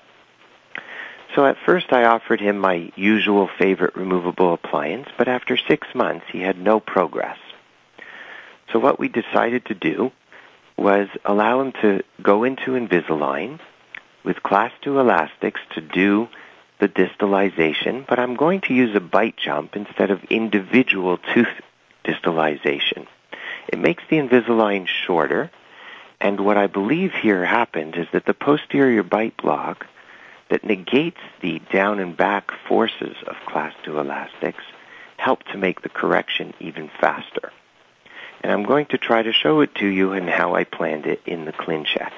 So 1.35 1.45
at 1.45 1.57
first 1.65 1.93
I 1.93 2.03
offered 2.03 2.41
him 2.41 2.57
my 2.57 2.91
usual 2.95 3.49
favorite 3.57 3.95
removable 3.95 4.53
appliance, 4.53 5.07
but 5.17 5.27
after 5.27 5.55
six 5.55 5.87
months 5.95 6.25
he 6.31 6.41
had 6.41 6.59
no 6.59 6.79
progress. 6.79 7.37
So 8.71 8.79
what 8.79 8.99
we 8.99 9.07
decided 9.07 9.65
to 9.65 9.73
do 9.73 10.11
was 10.77 11.07
allow 11.23 11.61
him 11.61 11.71
to 11.81 12.03
go 12.21 12.43
into 12.43 12.71
Invisalign 12.71 13.59
with 14.23 14.43
class 14.43 14.71
2 14.81 14.99
elastics 14.99 15.61
to 15.75 15.81
do 15.81 16.27
the 16.79 16.89
distalization, 16.89 18.05
but 18.07 18.19
I'm 18.19 18.35
going 18.35 18.61
to 18.61 18.73
use 18.73 18.95
a 18.95 18.99
bite 18.99 19.37
jump 19.37 19.75
instead 19.75 20.11
of 20.11 20.23
individual 20.25 21.17
tooth 21.33 21.61
distalization. 22.03 23.07
It 23.67 23.79
makes 23.79 24.03
the 24.09 24.17
Invisalign 24.17 24.87
shorter, 24.87 25.51
and 26.19 26.39
what 26.39 26.57
I 26.57 26.67
believe 26.67 27.13
here 27.13 27.45
happened 27.45 27.95
is 27.95 28.07
that 28.11 28.25
the 28.25 28.33
posterior 28.33 29.03
bite 29.03 29.37
block 29.37 29.85
that 30.51 30.63
negates 30.63 31.21
the 31.41 31.59
down 31.71 31.99
and 31.99 32.15
back 32.15 32.51
forces 32.67 33.15
of 33.25 33.35
class 33.47 33.73
2 33.83 33.97
elastics 33.99 34.63
help 35.17 35.43
to 35.45 35.57
make 35.57 35.81
the 35.81 35.89
correction 35.89 36.53
even 36.59 36.91
faster. 36.99 37.51
And 38.41 38.51
I'm 38.51 38.63
going 38.63 38.87
to 38.87 38.97
try 38.97 39.23
to 39.23 39.31
show 39.31 39.61
it 39.61 39.73
to 39.75 39.87
you 39.87 40.11
and 40.11 40.29
how 40.29 40.55
I 40.55 40.65
planned 40.65 41.05
it 41.05 41.21
in 41.25 41.45
the 41.45 41.53
ClinCheck. 41.53 42.11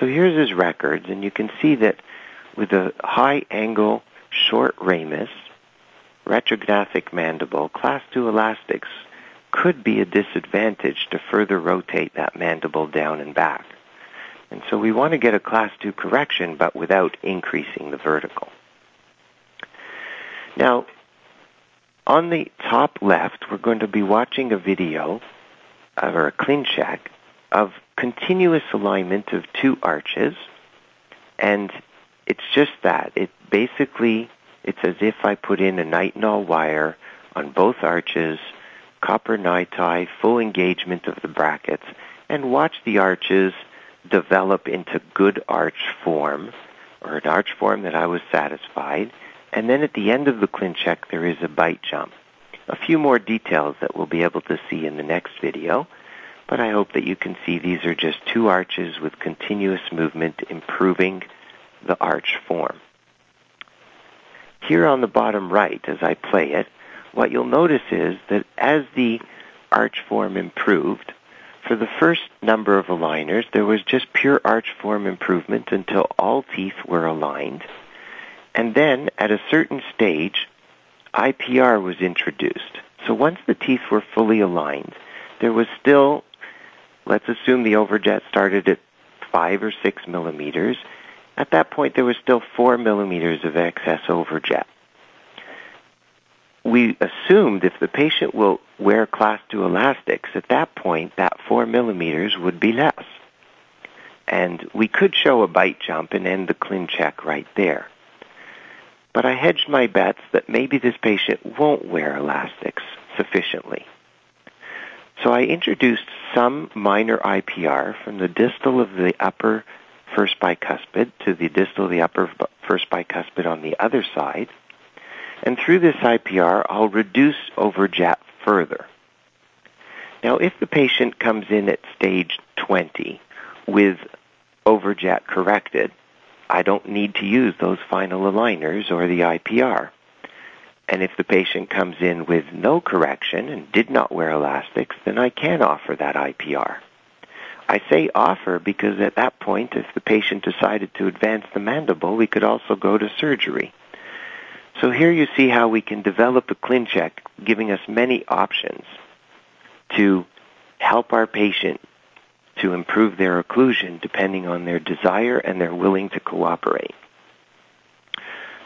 So 0.00 0.06
here's 0.06 0.36
his 0.36 0.56
records, 0.56 1.06
and 1.08 1.22
you 1.22 1.30
can 1.30 1.50
see 1.60 1.74
that 1.76 1.96
with 2.56 2.72
a 2.72 2.94
high 3.04 3.42
angle 3.50 4.02
short 4.30 4.74
ramus, 4.80 5.30
retrognathic 6.26 7.12
mandible, 7.12 7.68
class 7.68 8.02
2 8.12 8.28
elastics 8.28 8.88
could 9.50 9.84
be 9.84 10.00
a 10.00 10.06
disadvantage 10.06 11.08
to 11.10 11.20
further 11.30 11.60
rotate 11.60 12.14
that 12.14 12.36
mandible 12.36 12.86
down 12.86 13.20
and 13.20 13.34
back. 13.34 13.66
And 14.52 14.62
so 14.68 14.76
we 14.76 14.92
want 14.92 15.12
to 15.12 15.18
get 15.18 15.32
a 15.32 15.40
class 15.40 15.70
2 15.80 15.92
correction 15.92 16.56
but 16.56 16.76
without 16.76 17.16
increasing 17.22 17.90
the 17.90 17.96
vertical. 17.96 18.48
Now, 20.58 20.84
on 22.06 22.28
the 22.28 22.52
top 22.62 22.98
left, 23.00 23.50
we're 23.50 23.56
going 23.56 23.78
to 23.78 23.88
be 23.88 24.02
watching 24.02 24.52
a 24.52 24.58
video 24.58 25.22
uh, 25.96 26.12
or 26.12 26.26
a 26.26 26.32
ClinCheck 26.32 26.98
of 27.50 27.72
continuous 27.96 28.62
alignment 28.74 29.32
of 29.32 29.44
two 29.54 29.78
arches 29.82 30.34
and 31.38 31.72
it's 32.26 32.44
just 32.54 32.72
that. 32.82 33.12
It 33.16 33.30
basically, 33.50 34.30
it's 34.64 34.78
as 34.82 34.96
if 35.00 35.14
I 35.24 35.34
put 35.34 35.60
in 35.60 35.78
a 35.78 35.84
nitinol 35.84 36.46
wire 36.46 36.98
on 37.34 37.52
both 37.52 37.76
arches, 37.80 38.38
copper 39.00 39.38
NiTi, 39.38 40.08
full 40.20 40.38
engagement 40.38 41.06
of 41.06 41.20
the 41.22 41.28
brackets, 41.28 41.84
and 42.28 42.52
watch 42.52 42.74
the 42.84 42.98
arches 42.98 43.54
develop 44.08 44.68
into 44.68 45.00
good 45.14 45.42
arch 45.48 45.94
form, 46.04 46.52
or 47.00 47.16
an 47.16 47.26
arch 47.26 47.52
form 47.58 47.82
that 47.82 47.94
I 47.94 48.06
was 48.06 48.20
satisfied. 48.30 49.12
And 49.52 49.68
then 49.68 49.82
at 49.82 49.92
the 49.92 50.10
end 50.10 50.28
of 50.28 50.40
the 50.40 50.48
ClinCheck, 50.48 51.08
there 51.10 51.26
is 51.26 51.36
a 51.42 51.48
bite 51.48 51.82
jump. 51.82 52.12
A 52.68 52.76
few 52.76 52.98
more 52.98 53.18
details 53.18 53.76
that 53.80 53.96
we'll 53.96 54.06
be 54.06 54.22
able 54.22 54.40
to 54.42 54.58
see 54.70 54.86
in 54.86 54.96
the 54.96 55.02
next 55.02 55.40
video, 55.40 55.86
but 56.48 56.60
I 56.60 56.70
hope 56.70 56.92
that 56.92 57.06
you 57.06 57.16
can 57.16 57.36
see 57.44 57.58
these 57.58 57.84
are 57.84 57.94
just 57.94 58.24
two 58.26 58.48
arches 58.48 59.00
with 59.00 59.18
continuous 59.18 59.80
movement 59.90 60.42
improving 60.48 61.22
the 61.84 61.98
arch 62.00 62.38
form. 62.46 62.80
Here 64.60 64.86
on 64.86 65.00
the 65.00 65.08
bottom 65.08 65.52
right, 65.52 65.80
as 65.88 65.98
I 66.02 66.14
play 66.14 66.52
it, 66.52 66.68
what 67.12 67.30
you'll 67.30 67.44
notice 67.44 67.82
is 67.90 68.16
that 68.30 68.46
as 68.56 68.84
the 68.94 69.20
arch 69.70 70.02
form 70.08 70.36
improved, 70.36 71.12
for 71.72 71.76
the 71.76 71.88
first 71.98 72.20
number 72.42 72.78
of 72.78 72.88
aligners, 72.88 73.50
there 73.54 73.64
was 73.64 73.82
just 73.82 74.12
pure 74.12 74.38
arch 74.44 74.74
form 74.82 75.06
improvement 75.06 75.72
until 75.72 76.06
all 76.18 76.42
teeth 76.42 76.74
were 76.86 77.06
aligned. 77.06 77.64
And 78.54 78.74
then 78.74 79.08
at 79.16 79.30
a 79.30 79.40
certain 79.50 79.80
stage, 79.94 80.48
IPR 81.14 81.82
was 81.82 81.96
introduced. 82.02 82.78
So 83.06 83.14
once 83.14 83.38
the 83.46 83.54
teeth 83.54 83.80
were 83.90 84.04
fully 84.14 84.40
aligned, 84.40 84.94
there 85.40 85.54
was 85.54 85.66
still, 85.80 86.24
let's 87.06 87.26
assume 87.26 87.62
the 87.62 87.72
overjet 87.72 88.20
started 88.28 88.68
at 88.68 88.78
5 89.32 89.62
or 89.62 89.72
6 89.82 90.06
millimeters, 90.06 90.76
at 91.38 91.52
that 91.52 91.70
point, 91.70 91.94
there 91.94 92.04
was 92.04 92.18
still 92.22 92.42
4 92.54 92.76
millimeters 92.76 93.46
of 93.46 93.56
excess 93.56 94.02
overjet. 94.08 94.64
We 96.64 96.96
assumed 97.00 97.64
if 97.64 97.78
the 97.80 97.88
patient 97.88 98.34
will 98.34 98.60
wear 98.78 99.06
class 99.06 99.40
2 99.50 99.64
elastics, 99.64 100.30
at 100.34 100.48
that 100.48 100.74
point, 100.74 101.16
that 101.16 101.40
4 101.48 101.66
millimeters 101.66 102.36
would 102.38 102.60
be 102.60 102.72
less. 102.72 103.04
And 104.28 104.70
we 104.72 104.86
could 104.86 105.14
show 105.14 105.42
a 105.42 105.48
bite 105.48 105.80
jump 105.80 106.12
and 106.12 106.26
end 106.26 106.48
the 106.48 106.54
ClinCheck 106.54 107.24
right 107.24 107.46
there. 107.56 107.88
But 109.12 109.26
I 109.26 109.34
hedged 109.34 109.68
my 109.68 109.88
bets 109.88 110.20
that 110.32 110.48
maybe 110.48 110.78
this 110.78 110.96
patient 111.02 111.58
won't 111.58 111.84
wear 111.84 112.16
elastics 112.16 112.82
sufficiently. 113.16 113.84
So 115.22 115.32
I 115.32 115.42
introduced 115.42 116.06
some 116.34 116.70
minor 116.74 117.18
IPR 117.18 117.94
from 118.04 118.18
the 118.18 118.28
distal 118.28 118.80
of 118.80 118.94
the 118.94 119.14
upper 119.20 119.64
first 120.16 120.38
bicuspid 120.40 121.12
to 121.24 121.34
the 121.34 121.48
distal 121.48 121.84
of 121.84 121.90
the 121.90 122.02
upper 122.02 122.30
first 122.66 122.88
bicuspid 122.90 123.46
on 123.46 123.62
the 123.62 123.78
other 123.78 124.04
side. 124.14 124.48
And 125.42 125.58
through 125.58 125.80
this 125.80 125.96
IPR, 125.96 126.64
I'll 126.68 126.88
reduce 126.88 127.36
overjet 127.56 128.16
further. 128.44 128.86
Now, 130.22 130.36
if 130.36 130.52
the 130.60 130.68
patient 130.68 131.18
comes 131.18 131.46
in 131.50 131.68
at 131.68 131.80
stage 131.96 132.38
20 132.56 133.20
with 133.66 133.98
overjet 134.64 135.26
corrected, 135.26 135.90
I 136.48 136.62
don't 136.62 136.88
need 136.88 137.16
to 137.16 137.26
use 137.26 137.54
those 137.58 137.78
final 137.90 138.30
aligners 138.30 138.90
or 138.90 139.06
the 139.06 139.20
IPR. 139.20 139.90
And 140.88 141.02
if 141.02 141.16
the 141.16 141.24
patient 141.24 141.70
comes 141.70 141.96
in 142.00 142.26
with 142.26 142.44
no 142.52 142.80
correction 142.80 143.48
and 143.48 143.72
did 143.72 143.90
not 143.90 144.12
wear 144.12 144.30
elastics, 144.30 144.94
then 145.04 145.18
I 145.18 145.30
can 145.30 145.62
offer 145.62 145.96
that 145.96 146.14
IPR. 146.14 146.76
I 147.68 147.80
say 147.88 148.10
offer 148.14 148.58
because 148.58 149.00
at 149.00 149.14
that 149.16 149.40
point, 149.40 149.74
if 149.74 149.86
the 149.94 150.00
patient 150.00 150.44
decided 150.44 150.94
to 150.94 151.06
advance 151.06 151.46
the 151.54 151.60
mandible, 151.60 152.16
we 152.16 152.26
could 152.26 152.44
also 152.44 152.76
go 152.76 152.98
to 152.98 153.10
surgery. 153.18 153.72
So 154.82 154.90
here 154.90 155.12
you 155.12 155.28
see 155.36 155.48
how 155.48 155.68
we 155.68 155.80
can 155.80 156.02
develop 156.02 156.50
a 156.50 156.56
ClinCheck, 156.56 157.12
giving 157.42 157.70
us 157.70 157.78
many 157.86 158.24
options 158.26 158.82
to 159.90 160.26
help 160.78 161.12
our 161.12 161.28
patient 161.28 161.80
to 162.56 162.74
improve 162.74 163.16
their 163.16 163.40
occlusion 163.40 164.00
depending 164.00 164.48
on 164.48 164.64
their 164.64 164.80
desire 164.80 165.38
and 165.38 165.60
their 165.60 165.72
willing 165.72 166.08
to 166.10 166.18
cooperate. 166.18 166.96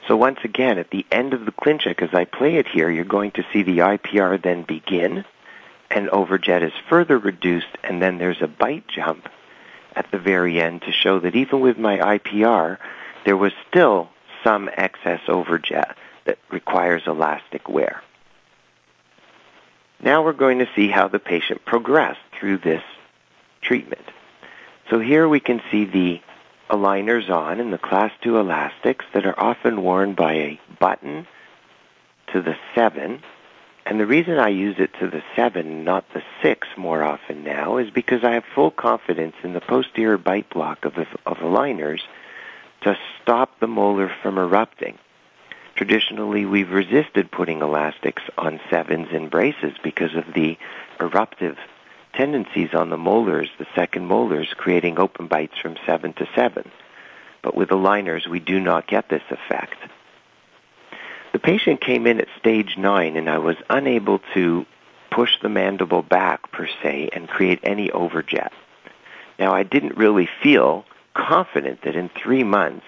So 0.08 0.16
once 0.16 0.38
again, 0.42 0.78
at 0.78 0.90
the 0.90 1.04
end 1.12 1.34
of 1.34 1.44
the 1.44 1.52
ClinCheck, 1.52 2.00
as 2.00 2.14
I 2.14 2.24
play 2.24 2.56
it 2.56 2.66
here, 2.66 2.88
you're 2.88 3.04
going 3.04 3.32
to 3.32 3.44
see 3.52 3.62
the 3.62 3.78
IPR 3.78 4.42
then 4.42 4.62
begin, 4.62 5.22
and 5.90 6.08
overjet 6.08 6.62
is 6.62 6.72
further 6.88 7.18
reduced, 7.18 7.76
and 7.84 8.00
then 8.00 8.16
there's 8.16 8.40
a 8.40 8.48
bite 8.48 8.88
jump 8.88 9.28
at 9.94 10.10
the 10.10 10.18
very 10.18 10.62
end 10.62 10.80
to 10.82 10.92
show 10.92 11.20
that 11.20 11.36
even 11.36 11.60
with 11.60 11.76
my 11.76 11.98
IPR, 11.98 12.78
there 13.26 13.36
was 13.36 13.52
still 13.68 14.08
some 14.42 14.70
excess 14.78 15.20
overjet 15.26 15.94
that 16.26 16.38
requires 16.50 17.02
elastic 17.06 17.68
wear. 17.68 18.02
Now 20.00 20.22
we're 20.22 20.34
going 20.34 20.58
to 20.58 20.68
see 20.76 20.88
how 20.88 21.08
the 21.08 21.18
patient 21.18 21.64
progressed 21.64 22.20
through 22.38 22.58
this 22.58 22.82
treatment. 23.62 24.04
So 24.90 25.00
here 25.00 25.28
we 25.28 25.40
can 25.40 25.62
see 25.70 25.84
the 25.84 26.20
aligners 26.70 27.30
on 27.30 27.60
and 27.60 27.72
the 27.72 27.78
class 27.78 28.12
2 28.22 28.38
elastics 28.38 29.04
that 29.14 29.26
are 29.26 29.38
often 29.38 29.82
worn 29.82 30.14
by 30.14 30.32
a 30.34 30.60
button 30.78 31.26
to 32.32 32.42
the 32.42 32.56
7. 32.74 33.22
And 33.84 34.00
the 34.00 34.06
reason 34.06 34.38
I 34.38 34.48
use 34.48 34.76
it 34.78 34.90
to 35.00 35.08
the 35.08 35.22
7, 35.36 35.84
not 35.84 36.04
the 36.12 36.22
6 36.42 36.68
more 36.76 37.02
often 37.02 37.44
now, 37.44 37.78
is 37.78 37.90
because 37.90 38.24
I 38.24 38.32
have 38.32 38.44
full 38.54 38.70
confidence 38.70 39.36
in 39.42 39.52
the 39.52 39.60
posterior 39.60 40.18
bite 40.18 40.50
block 40.50 40.84
of, 40.84 40.98
of 40.98 41.36
aligners 41.38 42.00
to 42.82 42.98
stop 43.22 43.58
the 43.60 43.68
molar 43.68 44.10
from 44.22 44.38
erupting. 44.38 44.98
Traditionally, 45.76 46.46
we've 46.46 46.70
resisted 46.70 47.30
putting 47.30 47.60
elastics 47.60 48.22
on 48.38 48.60
sevens 48.70 49.08
and 49.12 49.30
braces 49.30 49.74
because 49.82 50.14
of 50.14 50.32
the 50.32 50.56
eruptive 50.98 51.58
tendencies 52.14 52.72
on 52.72 52.88
the 52.88 52.96
molars, 52.96 53.50
the 53.58 53.66
second 53.74 54.06
molars, 54.06 54.54
creating 54.56 54.98
open 54.98 55.26
bites 55.26 55.58
from 55.60 55.76
7 55.84 56.14
to 56.14 56.26
7. 56.34 56.70
But 57.42 57.54
with 57.54 57.68
aligners, 57.68 58.26
we 58.26 58.40
do 58.40 58.58
not 58.58 58.86
get 58.86 59.10
this 59.10 59.22
effect. 59.30 59.76
The 61.32 61.38
patient 61.38 61.82
came 61.82 62.06
in 62.06 62.20
at 62.20 62.28
stage 62.38 62.78
9 62.78 63.14
and 63.14 63.28
I 63.28 63.36
was 63.36 63.56
unable 63.68 64.20
to 64.32 64.64
push 65.10 65.38
the 65.42 65.50
mandible 65.50 66.02
back 66.02 66.50
per 66.52 66.66
se 66.82 67.10
and 67.12 67.28
create 67.28 67.60
any 67.62 67.90
overjet. 67.90 68.52
Now 69.38 69.52
I 69.52 69.62
didn't 69.62 69.98
really 69.98 70.28
feel 70.42 70.86
confident 71.12 71.82
that 71.82 71.96
in 71.96 72.08
three 72.08 72.44
months 72.44 72.86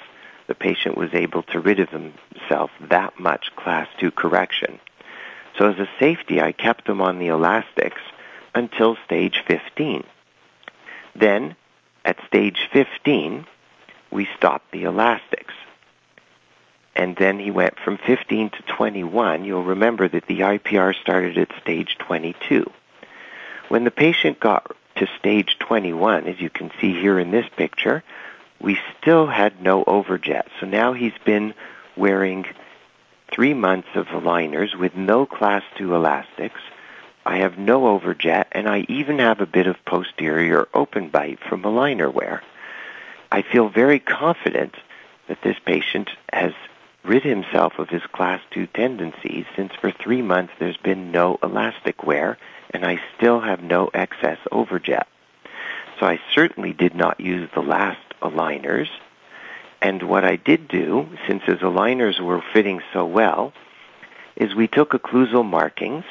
the 0.48 0.54
patient 0.54 0.96
was 0.96 1.10
able 1.12 1.44
to 1.44 1.60
rid 1.60 1.78
of 1.78 1.90
himself 1.90 2.70
that 2.80 3.20
much 3.20 3.54
class 3.54 3.86
2 4.00 4.10
correction. 4.10 4.80
So 5.56 5.70
as 5.70 5.78
a 5.78 5.88
safety, 6.00 6.40
I 6.40 6.52
kept 6.52 6.88
him 6.88 7.00
on 7.00 7.18
the 7.18 7.28
elastics 7.28 8.00
until 8.54 8.96
stage 9.04 9.44
15. 9.46 10.04
Then, 11.14 11.54
at 12.04 12.16
stage 12.26 12.68
15, 12.72 13.46
we 14.10 14.28
stopped 14.36 14.72
the 14.72 14.84
elastics. 14.84 15.54
And 16.96 17.14
then 17.16 17.38
he 17.38 17.50
went 17.50 17.78
from 17.78 17.98
15 17.98 18.50
to 18.50 18.62
21. 18.62 19.44
You'll 19.44 19.62
remember 19.62 20.08
that 20.08 20.26
the 20.26 20.40
IPR 20.40 20.94
started 21.00 21.38
at 21.38 21.50
stage 21.60 21.96
22. 21.98 22.70
When 23.68 23.84
the 23.84 23.90
patient 23.90 24.40
got 24.40 24.74
to 24.96 25.06
stage 25.18 25.56
21, 25.60 26.26
as 26.26 26.40
you 26.40 26.50
can 26.50 26.70
see 26.80 26.92
here 26.92 27.18
in 27.18 27.30
this 27.30 27.46
picture, 27.56 28.02
we 28.60 28.78
still 29.00 29.26
had 29.26 29.62
no 29.62 29.84
overjet. 29.84 30.44
So 30.60 30.66
now 30.66 30.92
he's 30.92 31.16
been 31.24 31.54
wearing 31.96 32.46
three 33.30 33.54
months 33.54 33.88
of 33.94 34.24
liners 34.24 34.74
with 34.74 34.96
no 34.96 35.26
class 35.26 35.62
2 35.76 35.94
elastics. 35.94 36.60
I 37.24 37.38
have 37.38 37.58
no 37.58 37.98
overjet, 37.98 38.46
and 38.52 38.68
I 38.68 38.86
even 38.88 39.18
have 39.18 39.40
a 39.40 39.46
bit 39.46 39.66
of 39.66 39.84
posterior 39.84 40.66
open 40.72 41.08
bite 41.10 41.40
from 41.48 41.62
aligner 41.62 42.12
wear. 42.12 42.42
I 43.30 43.42
feel 43.42 43.68
very 43.68 44.00
confident 44.00 44.74
that 45.28 45.42
this 45.42 45.58
patient 45.64 46.10
has 46.32 46.52
rid 47.04 47.22
himself 47.22 47.78
of 47.78 47.90
his 47.90 48.02
class 48.12 48.40
2 48.50 48.66
tendencies 48.68 49.44
since 49.54 49.72
for 49.74 49.90
three 49.90 50.22
months 50.22 50.52
there's 50.58 50.76
been 50.78 51.12
no 51.12 51.38
elastic 51.42 52.04
wear, 52.04 52.38
and 52.70 52.84
I 52.84 53.00
still 53.16 53.40
have 53.40 53.62
no 53.62 53.90
excess 53.94 54.38
overjet. 54.50 55.04
So 56.00 56.06
I 56.06 56.20
certainly 56.34 56.72
did 56.72 56.94
not 56.94 57.20
use 57.20 57.48
the 57.54 57.60
last 57.60 58.07
aligners. 58.22 58.88
And 59.80 60.02
what 60.02 60.24
I 60.24 60.36
did 60.36 60.68
do, 60.68 61.08
since 61.26 61.42
his 61.44 61.58
aligners 61.58 62.20
were 62.20 62.42
fitting 62.52 62.80
so 62.92 63.06
well, 63.06 63.52
is 64.36 64.54
we 64.54 64.68
took 64.68 64.90
occlusal 64.90 65.44
markings, 65.44 66.04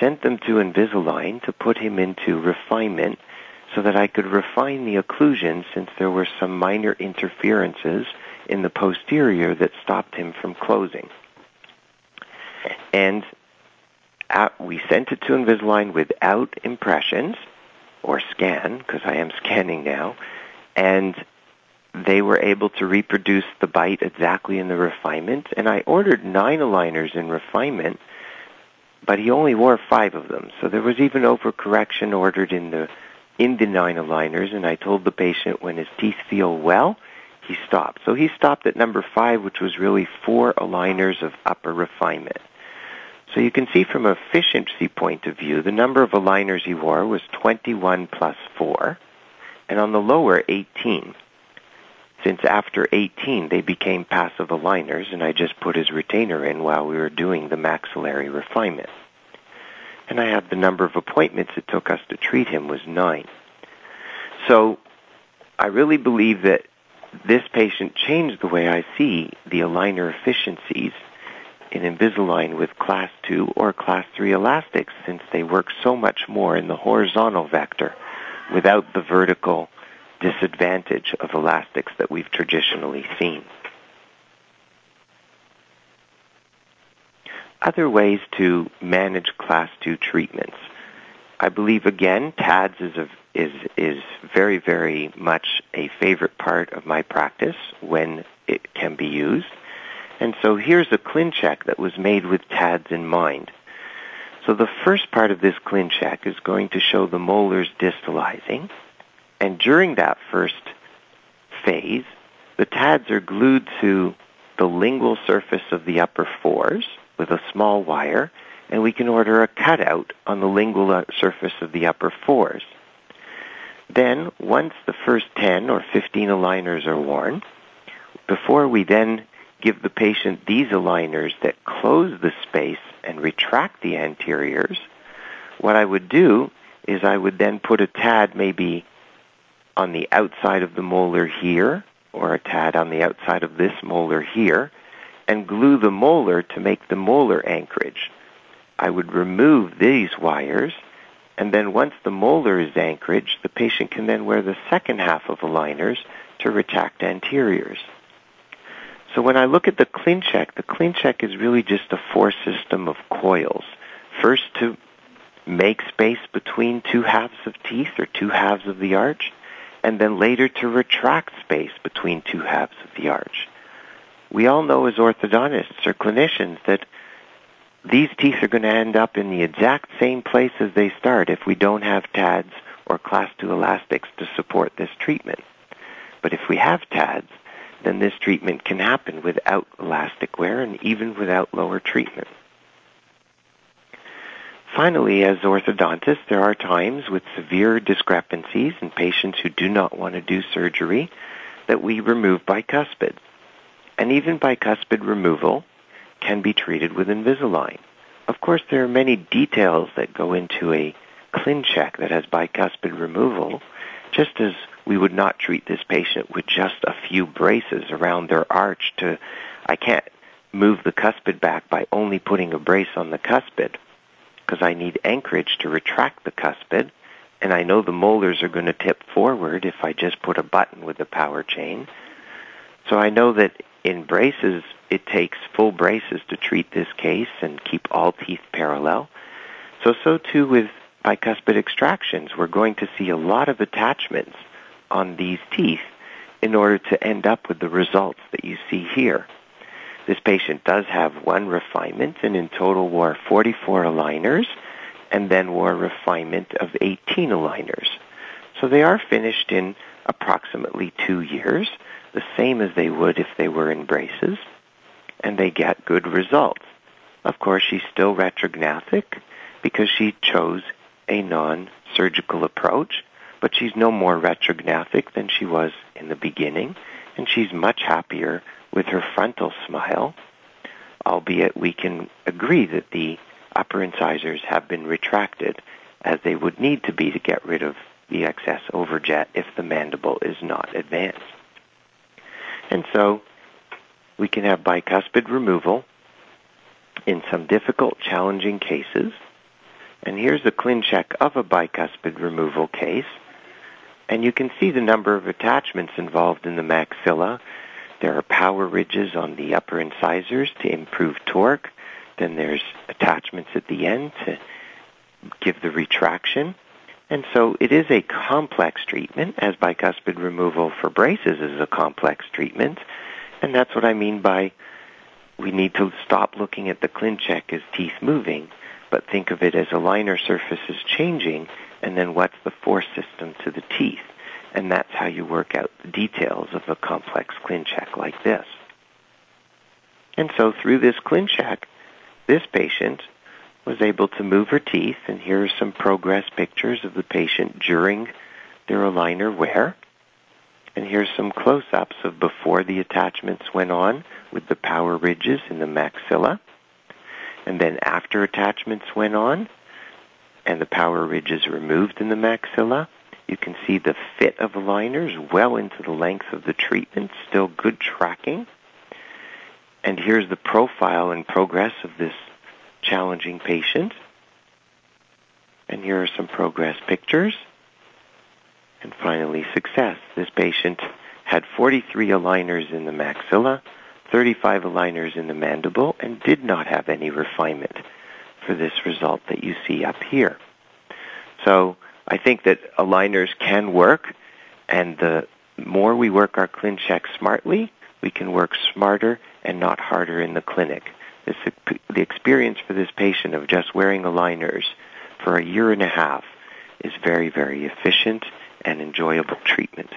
sent 0.00 0.22
them 0.22 0.38
to 0.38 0.60
Invisalign 0.60 1.42
to 1.44 1.52
put 1.52 1.78
him 1.78 1.98
into 1.98 2.40
refinement 2.40 3.18
so 3.74 3.82
that 3.82 3.96
I 3.96 4.06
could 4.06 4.26
refine 4.26 4.84
the 4.84 4.96
occlusion 4.96 5.64
since 5.74 5.90
there 5.98 6.10
were 6.10 6.28
some 6.38 6.58
minor 6.58 6.92
interferences 6.98 8.06
in 8.48 8.62
the 8.62 8.70
posterior 8.70 9.54
that 9.54 9.72
stopped 9.82 10.14
him 10.14 10.32
from 10.40 10.54
closing. 10.54 11.08
And 12.92 13.24
at, 14.30 14.60
we 14.60 14.80
sent 14.88 15.12
it 15.12 15.20
to 15.22 15.32
Invisalign 15.32 15.92
without 15.92 16.58
impressions 16.62 17.36
or 18.02 18.20
scan, 18.20 18.78
because 18.78 19.00
I 19.04 19.16
am 19.16 19.32
scanning 19.36 19.82
now, 19.84 20.16
and 20.76 21.14
they 22.04 22.20
were 22.20 22.38
able 22.38 22.68
to 22.70 22.86
reproduce 22.86 23.44
the 23.60 23.66
bite 23.66 24.02
exactly 24.02 24.58
in 24.58 24.68
the 24.68 24.76
refinement. 24.76 25.48
And 25.56 25.68
I 25.68 25.80
ordered 25.86 26.24
nine 26.24 26.58
aligners 26.58 27.14
in 27.14 27.28
refinement, 27.28 28.00
but 29.04 29.18
he 29.18 29.30
only 29.30 29.54
wore 29.54 29.78
five 29.88 30.14
of 30.14 30.28
them. 30.28 30.50
So 30.60 30.68
there 30.68 30.82
was 30.82 30.98
even 30.98 31.22
overcorrection 31.22 32.16
ordered 32.16 32.52
in 32.52 32.70
the 32.70 32.88
in 33.38 33.56
the 33.58 33.66
nine 33.66 33.96
aligners. 33.96 34.54
And 34.54 34.66
I 34.66 34.76
told 34.76 35.04
the 35.04 35.12
patient 35.12 35.62
when 35.62 35.76
his 35.76 35.88
teeth 35.98 36.16
feel 36.28 36.56
well, 36.56 36.96
he 37.46 37.56
stopped. 37.66 38.00
So 38.04 38.14
he 38.14 38.28
stopped 38.36 38.66
at 38.66 38.76
number 38.76 39.04
five, 39.14 39.42
which 39.42 39.60
was 39.60 39.78
really 39.78 40.08
four 40.24 40.54
aligners 40.54 41.22
of 41.22 41.32
upper 41.44 41.72
refinement. 41.72 42.40
So 43.34 43.40
you 43.40 43.50
can 43.50 43.68
see 43.72 43.84
from 43.84 44.06
an 44.06 44.16
efficiency 44.16 44.88
point 44.88 45.26
of 45.26 45.36
view, 45.36 45.60
the 45.60 45.72
number 45.72 46.02
of 46.02 46.12
aligners 46.12 46.62
he 46.62 46.74
wore 46.74 47.06
was 47.06 47.20
21 47.32 48.06
plus 48.06 48.36
4, 48.56 48.98
and 49.68 49.78
on 49.78 49.92
the 49.92 50.00
lower, 50.00 50.42
18 50.48 51.14
since 52.24 52.40
after 52.44 52.88
18 52.92 53.48
they 53.48 53.60
became 53.60 54.04
passive 54.04 54.48
aligners 54.48 55.12
and 55.12 55.22
I 55.22 55.32
just 55.32 55.58
put 55.60 55.76
his 55.76 55.90
retainer 55.90 56.44
in 56.44 56.62
while 56.62 56.86
we 56.86 56.96
were 56.96 57.10
doing 57.10 57.48
the 57.48 57.56
maxillary 57.56 58.28
refinement. 58.28 58.90
And 60.08 60.20
I 60.20 60.26
had 60.26 60.50
the 60.50 60.56
number 60.56 60.84
of 60.84 60.96
appointments 60.96 61.52
it 61.56 61.66
took 61.68 61.90
us 61.90 62.00
to 62.08 62.16
treat 62.16 62.48
him 62.48 62.68
was 62.68 62.80
nine. 62.86 63.26
So 64.48 64.78
I 65.58 65.66
really 65.66 65.96
believe 65.96 66.42
that 66.42 66.62
this 67.24 67.42
patient 67.52 67.94
changed 67.94 68.40
the 68.40 68.46
way 68.46 68.68
I 68.68 68.84
see 68.98 69.30
the 69.46 69.60
aligner 69.60 70.12
efficiencies 70.14 70.92
in 71.72 71.82
Invisalign 71.82 72.56
with 72.56 72.78
class 72.78 73.10
2 73.24 73.52
or 73.56 73.72
class 73.72 74.06
3 74.14 74.32
elastics 74.32 74.92
since 75.04 75.22
they 75.32 75.42
work 75.42 75.68
so 75.82 75.96
much 75.96 76.28
more 76.28 76.56
in 76.56 76.68
the 76.68 76.76
horizontal 76.76 77.48
vector 77.48 77.94
without 78.52 78.92
the 78.94 79.02
vertical 79.02 79.68
disadvantage 80.20 81.14
of 81.20 81.34
elastics 81.34 81.92
that 81.98 82.10
we've 82.10 82.30
traditionally 82.30 83.06
seen. 83.18 83.44
Other 87.60 87.88
ways 87.88 88.20
to 88.38 88.70
manage 88.80 89.36
class 89.38 89.70
2 89.80 89.96
treatments. 89.96 90.56
I 91.40 91.48
believe 91.48 91.84
again, 91.86 92.32
TADS 92.32 92.76
is, 92.80 92.96
a, 92.96 93.08
is, 93.34 93.52
is 93.76 94.02
very, 94.34 94.58
very 94.58 95.12
much 95.16 95.62
a 95.74 95.88
favorite 96.00 96.38
part 96.38 96.72
of 96.72 96.86
my 96.86 97.02
practice 97.02 97.56
when 97.80 98.24
it 98.46 98.72
can 98.74 98.94
be 98.94 99.06
used. 99.06 99.46
And 100.20 100.34
so 100.42 100.56
here's 100.56 100.92
a 100.92 100.98
ClinCheck 100.98 101.64
that 101.64 101.78
was 101.78 101.98
made 101.98 102.24
with 102.24 102.48
TADS 102.48 102.86
in 102.90 103.06
mind. 103.06 103.50
So 104.46 104.54
the 104.54 104.68
first 104.84 105.10
part 105.10 105.30
of 105.30 105.40
this 105.40 105.56
ClinCheck 105.66 106.26
is 106.26 106.38
going 106.40 106.70
to 106.70 106.80
show 106.80 107.06
the 107.06 107.18
molars 107.18 107.68
distalizing, 107.80 108.70
and 109.40 109.58
during 109.58 109.96
that 109.96 110.18
first 110.30 110.54
phase, 111.64 112.04
the 112.56 112.66
TADs 112.66 113.10
are 113.10 113.20
glued 113.20 113.68
to 113.80 114.14
the 114.58 114.66
lingual 114.66 115.18
surface 115.26 115.62
of 115.70 115.84
the 115.84 116.00
upper 116.00 116.28
fours 116.42 116.86
with 117.18 117.30
a 117.30 117.40
small 117.52 117.82
wire, 117.82 118.30
and 118.70 118.82
we 118.82 118.92
can 118.92 119.08
order 119.08 119.42
a 119.42 119.48
cutout 119.48 120.12
on 120.26 120.40
the 120.40 120.48
lingual 120.48 120.90
uh, 120.90 121.04
surface 121.18 121.52
of 121.60 121.72
the 121.72 121.86
upper 121.86 122.12
fours. 122.24 122.62
Then, 123.88 124.32
once 124.40 124.74
the 124.86 124.94
first 125.04 125.26
10 125.36 125.70
or 125.70 125.84
15 125.92 126.28
aligners 126.28 126.86
are 126.86 127.00
worn, 127.00 127.42
before 128.26 128.66
we 128.66 128.82
then 128.84 129.24
give 129.60 129.82
the 129.82 129.90
patient 129.90 130.46
these 130.46 130.68
aligners 130.68 131.32
that 131.42 131.64
close 131.64 132.18
the 132.20 132.32
space 132.42 132.78
and 133.04 133.20
retract 133.20 133.82
the 133.82 133.96
anteriors, 133.96 134.78
what 135.60 135.76
I 135.76 135.84
would 135.84 136.08
do 136.08 136.50
is 136.88 137.04
I 137.04 137.16
would 137.16 137.38
then 137.38 137.60
put 137.60 137.80
a 137.80 137.86
TAD 137.86 138.34
maybe 138.34 138.84
on 139.76 139.92
the 139.92 140.08
outside 140.10 140.62
of 140.62 140.74
the 140.74 140.82
molar 140.82 141.26
here, 141.26 141.84
or 142.12 142.34
a 142.34 142.38
TAD 142.38 142.76
on 142.76 142.90
the 142.90 143.02
outside 143.02 143.42
of 143.42 143.56
this 143.56 143.72
molar 143.82 144.22
here, 144.22 144.70
and 145.28 145.46
glue 145.46 145.78
the 145.78 145.90
molar 145.90 146.42
to 146.42 146.60
make 146.60 146.88
the 146.88 146.96
molar 146.96 147.46
anchorage. 147.46 148.10
I 148.78 148.90
would 148.90 149.12
remove 149.12 149.78
these 149.78 150.18
wires, 150.18 150.72
and 151.38 151.52
then 151.52 151.72
once 151.72 151.94
the 152.04 152.10
molar 152.10 152.60
is 152.60 152.76
anchorage, 152.76 153.38
the 153.42 153.48
patient 153.48 153.90
can 153.90 154.06
then 154.06 154.24
wear 154.24 154.42
the 154.42 154.56
second 154.70 155.00
half 155.00 155.28
of 155.28 155.40
aligners 155.40 155.98
to 156.40 156.50
retract 156.50 157.02
anteriors. 157.02 157.78
So 159.14 159.22
when 159.22 159.36
I 159.36 159.46
look 159.46 159.68
at 159.68 159.78
the 159.78 159.86
ClinCheck, 159.86 160.54
the 160.54 160.62
ClinCheck 160.62 161.22
is 161.22 161.36
really 161.36 161.62
just 161.62 161.92
a 161.92 162.00
force 162.12 162.34
system 162.44 162.88
of 162.88 162.96
coils. 163.10 163.64
First 164.20 164.44
to 164.60 164.76
make 165.46 165.80
space 165.88 166.18
between 166.32 166.82
two 166.82 167.02
halves 167.02 167.38
of 167.46 167.54
teeth 167.62 167.98
or 167.98 168.06
two 168.06 168.28
halves 168.28 168.66
of 168.66 168.78
the 168.78 168.94
arch, 168.94 169.32
and 169.82 169.98
then 169.98 170.18
later 170.18 170.48
to 170.48 170.68
retract 170.68 171.38
space 171.40 171.72
between 171.82 172.22
two 172.22 172.40
halves 172.40 172.76
of 172.84 172.90
the 172.96 173.08
arch. 173.08 173.48
We 174.30 174.46
all 174.46 174.62
know 174.62 174.86
as 174.86 174.94
orthodontists 174.94 175.86
or 175.86 175.94
clinicians 175.94 176.58
that 176.66 176.84
these 177.84 178.10
teeth 178.18 178.42
are 178.42 178.48
going 178.48 178.62
to 178.62 178.68
end 178.68 178.96
up 178.96 179.16
in 179.16 179.30
the 179.30 179.42
exact 179.42 179.90
same 180.00 180.22
place 180.22 180.52
as 180.58 180.72
they 180.74 180.90
start 180.98 181.30
if 181.30 181.46
we 181.46 181.54
don't 181.54 181.82
have 181.82 182.12
TADs 182.12 182.52
or 182.86 182.98
class 182.98 183.30
2 183.38 183.52
elastics 183.52 184.08
to 184.18 184.28
support 184.34 184.72
this 184.76 184.90
treatment. 184.98 185.40
But 186.22 186.32
if 186.32 186.48
we 186.48 186.56
have 186.56 186.88
TADs, 186.90 187.30
then 187.84 188.00
this 188.00 188.14
treatment 188.18 188.64
can 188.64 188.80
happen 188.80 189.22
without 189.22 189.68
elastic 189.78 190.38
wear 190.38 190.60
and 190.60 190.82
even 190.82 191.14
without 191.14 191.54
lower 191.54 191.78
treatment. 191.78 192.26
Finally, 194.74 195.24
as 195.24 195.38
orthodontists, 195.38 196.26
there 196.28 196.42
are 196.42 196.54
times 196.54 197.08
with 197.08 197.22
severe 197.34 197.80
discrepancies 197.80 198.74
in 198.80 198.90
patients 198.90 199.38
who 199.38 199.48
do 199.48 199.68
not 199.68 199.96
want 199.96 200.14
to 200.14 200.20
do 200.20 200.42
surgery 200.42 201.10
that 201.66 201.82
we 201.82 202.00
remove 202.00 202.44
bicuspids. 202.44 203.18
And 203.96 204.12
even 204.12 204.38
bicuspid 204.38 205.06
removal 205.06 205.64
can 206.20 206.42
be 206.42 206.52
treated 206.52 206.92
with 206.92 207.08
Invisalign. 207.08 207.78
Of 208.28 208.40
course, 208.40 208.62
there 208.70 208.84
are 208.84 208.88
many 208.88 209.16
details 209.16 209.88
that 209.96 210.12
go 210.12 210.32
into 210.32 210.72
a 210.72 210.94
ClinCheck 211.32 211.98
that 211.98 212.10
has 212.10 212.26
bicuspid 212.26 212.98
removal, 212.98 213.62
just 214.10 214.40
as 214.40 214.52
we 214.84 214.98
would 214.98 215.12
not 215.12 215.38
treat 215.38 215.66
this 215.66 215.82
patient 215.88 216.30
with 216.34 216.46
just 216.46 216.76
a 216.84 216.94
few 217.08 217.24
braces 217.26 217.84
around 217.90 218.28
their 218.28 218.50
arch 218.52 218.92
to, 218.98 219.18
I 219.66 219.76
can't 219.76 220.04
move 220.52 220.80
the 220.84 220.92
cuspid 220.92 221.40
back 221.40 221.68
by 221.68 221.86
only 221.92 222.18
putting 222.18 222.52
a 222.52 222.58
brace 222.58 222.94
on 222.96 223.10
the 223.10 223.18
cuspid 223.18 223.76
because 224.46 224.62
I 224.62 224.74
need 224.74 225.00
anchorage 225.04 225.58
to 225.60 225.68
retract 225.68 226.24
the 226.24 226.30
cuspid, 226.30 226.90
and 227.40 227.52
I 227.52 227.64
know 227.64 227.82
the 227.82 227.92
molars 227.92 228.42
are 228.42 228.48
going 228.48 228.66
to 228.66 228.72
tip 228.72 229.02
forward 229.14 229.64
if 229.64 229.76
I 229.82 229.92
just 229.92 230.22
put 230.22 230.38
a 230.38 230.42
button 230.42 230.84
with 230.84 230.98
the 230.98 231.04
power 231.04 231.42
chain. 231.42 231.88
So 232.88 232.96
I 232.96 233.10
know 233.10 233.32
that 233.32 233.62
in 233.84 234.04
braces, 234.04 234.62
it 234.90 235.06
takes 235.06 235.38
full 235.54 235.72
braces 235.72 236.20
to 236.28 236.36
treat 236.36 236.70
this 236.70 236.88
case 236.96 237.28
and 237.40 237.62
keep 237.62 237.88
all 237.90 238.12
teeth 238.12 238.40
parallel. 238.52 239.08
So, 239.84 239.94
so 240.04 240.18
too 240.18 240.46
with 240.46 240.70
bicuspid 241.04 241.56
extractions. 241.56 242.36
We're 242.36 242.48
going 242.48 242.74
to 242.76 242.88
see 242.98 243.10
a 243.10 243.16
lot 243.16 243.48
of 243.48 243.60
attachments 243.60 244.36
on 244.90 245.16
these 245.16 245.38
teeth 245.52 245.80
in 246.42 246.54
order 246.54 246.78
to 246.78 247.04
end 247.04 247.26
up 247.26 247.48
with 247.48 247.60
the 247.60 247.68
results 247.68 248.20
that 248.32 248.44
you 248.44 248.58
see 248.68 248.86
here. 248.94 249.26
This 250.06 250.18
patient 250.20 250.62
does 250.64 250.84
have 250.86 251.24
one 251.24 251.48
refinement 251.48 252.18
and 252.22 252.36
in 252.36 252.48
total 252.48 252.88
wore 252.88 253.16
44 253.28 253.84
aligners 253.84 254.46
and 255.10 255.28
then 255.28 255.52
wore 255.52 255.72
a 255.72 255.76
refinement 255.76 256.54
of 256.54 256.70
18 256.80 257.30
aligners. 257.30 257.88
So 258.60 258.68
they 258.68 258.82
are 258.82 259.00
finished 259.10 259.50
in 259.50 259.74
approximately 260.06 260.92
two 261.06 261.20
years, 261.20 261.68
the 262.14 262.22
same 262.36 262.60
as 262.60 262.74
they 262.74 262.88
would 262.88 263.18
if 263.18 263.26
they 263.36 263.48
were 263.48 263.70
in 263.70 263.84
braces, 263.84 264.38
and 265.20 265.36
they 265.36 265.50
get 265.50 265.84
good 265.84 266.06
results. 266.06 266.62
Of 267.24 267.38
course, 267.38 267.64
she's 267.68 267.82
still 267.92 268.14
retrognathic 268.14 269.20
because 269.62 269.90
she 269.90 270.14
chose 270.22 270.62
a 271.08 271.22
non-surgical 271.22 272.44
approach, 272.44 273.04
but 273.40 273.54
she's 273.54 273.74
no 273.74 273.90
more 273.90 274.18
retrognathic 274.18 275.12
than 275.12 275.28
she 275.28 275.44
was 275.44 275.72
in 275.96 276.08
the 276.08 276.16
beginning, 276.16 276.76
and 277.16 277.28
she's 277.28 277.52
much 277.52 277.82
happier 277.82 278.42
with 278.76 278.86
her 278.86 279.02
frontal 279.14 279.54
smile, 279.66 280.14
albeit 281.06 281.56
we 281.56 281.72
can 281.72 282.10
agree 282.26 282.66
that 282.66 282.90
the 282.92 283.18
upper 283.56 283.82
incisors 283.82 284.42
have 284.46 284.68
been 284.68 284.86
retracted 284.86 285.62
as 286.02 286.20
they 286.22 286.36
would 286.36 286.60
need 286.60 286.84
to 286.84 286.92
be 286.92 287.10
to 287.10 287.18
get 287.18 287.44
rid 287.46 287.62
of 287.62 287.74
the 288.10 288.26
excess 288.26 288.60
overjet 288.74 289.26
if 289.32 289.46
the 289.56 289.62
mandible 289.62 290.18
is 290.20 290.36
not 290.42 290.76
advanced. 290.76 291.18
And 292.68 292.84
so 292.92 293.22
we 294.18 294.28
can 294.28 294.44
have 294.44 294.60
bicuspid 294.60 295.30
removal 295.30 295.86
in 297.06 297.22
some 297.30 297.46
difficult, 297.46 297.98
challenging 297.98 298.58
cases. 298.58 299.12
And 300.02 300.18
here's 300.18 300.44
a 300.44 300.50
ClinCheck 300.50 301.14
of 301.18 301.36
a 301.36 301.42
bicuspid 301.42 302.20
removal 302.20 302.68
case. 302.68 303.06
And 304.10 304.22
you 304.22 304.32
can 304.32 304.50
see 304.60 304.70
the 304.70 304.82
number 304.82 305.14
of 305.14 305.26
attachments 305.26 305.94
involved 305.96 306.44
in 306.44 306.56
the 306.56 306.62
maxilla 306.62 307.40
there 308.00 308.16
are 308.16 308.22
power 308.22 308.66
ridges 308.66 309.14
on 309.14 309.36
the 309.36 309.54
upper 309.54 309.80
incisors 309.80 310.50
to 310.60 310.72
improve 310.72 311.16
torque. 311.24 311.70
Then 312.18 312.36
there's 312.36 312.62
attachments 312.88 313.50
at 313.54 313.66
the 313.66 313.86
end 313.86 314.12
to 314.24 314.38
give 315.40 315.60
the 315.60 315.70
retraction. 315.70 316.54
And 317.08 317.24
so 317.32 317.56
it 317.60 317.72
is 317.72 317.86
a 317.90 318.02
complex 318.02 318.84
treatment, 318.84 319.36
as 319.38 319.54
bicuspid 319.54 320.16
removal 320.16 320.72
for 320.80 320.90
braces 320.90 321.40
is 321.40 321.60
a 321.60 321.66
complex 321.66 322.24
treatment. 322.32 322.78
And 323.42 323.54
that's 323.54 323.74
what 323.74 323.84
I 323.84 323.94
mean 323.94 324.20
by 324.20 324.52
we 325.38 325.52
need 325.52 325.74
to 325.74 325.92
stop 326.04 326.36
looking 326.36 326.68
at 326.68 326.80
the 326.80 326.88
ClinCheck 326.88 327.52
as 327.52 327.60
teeth 327.74 327.92
moving, 328.00 328.48
but 328.90 329.06
think 329.06 329.30
of 329.30 329.42
it 329.42 329.54
as 329.54 329.66
aligner 329.66 330.18
surfaces 330.18 330.76
changing, 330.86 331.46
and 331.82 331.96
then 331.96 332.14
what's 332.14 332.36
the 332.42 332.50
force 332.50 332.86
system 332.94 333.34
to 333.44 333.50
the 333.50 333.62
teeth 333.78 334.00
and 334.56 334.72
that's 334.72 334.90
how 334.90 335.06
you 335.06 335.24
work 335.24 335.54
out 335.54 335.70
the 335.84 335.90
details 335.90 336.48
of 336.52 336.62
a 336.66 336.74
complex 336.74 337.34
ClinCheck 337.44 337.96
like 337.96 338.24
this. 338.24 338.46
And 340.16 340.30
so 340.36 340.50
through 340.50 340.78
this 340.78 340.96
ClinCheck, 340.96 341.64
this 342.26 342.42
patient 342.50 343.02
was 343.66 343.82
able 343.82 344.08
to 344.08 344.24
move 344.24 344.48
her 344.48 344.58
teeth, 344.58 344.96
and 345.06 345.20
here 345.20 345.44
are 345.44 345.50
some 345.58 345.72
progress 345.72 346.24
pictures 346.34 346.84
of 346.84 346.94
the 346.94 347.02
patient 347.02 347.58
during 347.58 348.08
their 348.66 348.78
aligner 348.78 349.36
wear. 349.36 349.76
And 350.74 350.86
here's 350.86 351.08
some 351.16 351.32
close-ups 351.32 351.96
of 352.02 352.18
before 352.18 352.64
the 352.64 352.80
attachments 352.80 353.52
went 353.52 353.70
on 353.70 354.04
with 354.32 354.46
the 354.48 354.56
power 354.56 354.96
ridges 354.96 355.40
in 355.50 355.58
the 355.58 355.66
maxilla. 355.66 356.40
And 357.44 357.60
then 357.60 357.78
after 357.82 358.22
attachments 358.22 358.86
went 358.94 359.14
on 359.14 359.48
and 360.46 360.60
the 360.60 360.66
power 360.66 361.04
ridges 361.04 361.46
removed 361.46 362.00
in 362.00 362.08
the 362.08 362.14
maxilla, 362.14 362.88
you 363.26 363.36
can 363.36 363.56
see 363.66 363.78
the 363.78 363.96
fit 364.18 364.38
of 364.38 364.52
aligners 364.52 365.32
well 365.32 365.56
into 365.56 365.82
the 365.82 365.90
length 365.90 366.32
of 366.32 366.44
the 366.44 366.52
treatment, 366.52 367.10
still 367.28 367.48
good 367.48 367.80
tracking. 367.80 368.46
And 369.82 369.98
here's 369.98 370.28
the 370.28 370.36
profile 370.36 371.10
and 371.10 371.26
progress 371.26 371.72
of 371.82 371.90
this 371.98 372.14
challenging 372.82 373.40
patient. 373.40 373.92
And 375.68 375.82
here 375.82 376.02
are 376.02 376.08
some 376.16 376.28
progress 376.28 376.76
pictures. 376.86 377.34
And 378.82 378.94
finally, 379.02 379.44
success. 379.54 379.98
This 380.14 380.30
patient 380.30 380.80
had 381.24 381.44
43 381.56 382.08
aligners 382.08 382.70
in 382.72 382.84
the 382.84 382.92
maxilla, 382.92 383.60
35 384.12 384.62
aligners 384.62 385.16
in 385.16 385.26
the 385.26 385.34
mandible, 385.34 385.96
and 385.98 386.20
did 386.20 386.44
not 386.44 386.68
have 386.68 386.88
any 386.88 387.10
refinement 387.10 387.76
for 388.46 388.54
this 388.54 388.72
result 388.84 389.20
that 389.28 389.42
you 389.42 389.56
see 389.66 389.84
up 389.84 390.00
here. 390.04 390.36
So 391.44 391.76
I 392.08 392.18
think 392.18 392.44
that 392.44 392.76
aligners 392.76 393.30
can 393.38 393.72
work, 393.72 394.14
and 394.68 394.96
the 394.98 395.26
more 395.56 395.96
we 395.96 396.10
work 396.10 396.38
our 396.38 396.48
ClinCheck 396.48 397.02
smartly, 397.18 397.72
we 398.00 398.10
can 398.10 398.32
work 398.32 398.52
smarter 398.72 399.18
and 399.42 399.58
not 399.58 399.80
harder 399.80 400.20
in 400.20 400.34
the 400.34 400.42
clinic. 400.42 400.84
This, 401.24 401.36
the 401.92 402.02
experience 402.02 402.58
for 402.66 402.74
this 402.74 402.90
patient 402.96 403.34
of 403.34 403.48
just 403.48 403.74
wearing 403.74 404.02
aligners 404.02 404.64
for 405.24 405.36
a 405.36 405.44
year 405.44 405.72
and 405.72 405.82
a 405.82 405.88
half 405.88 406.24
is 406.84 406.92
very, 407.02 407.30
very 407.30 407.64
efficient 407.64 408.24
and 408.64 408.80
enjoyable 408.80 409.38
treatment. 409.44 409.90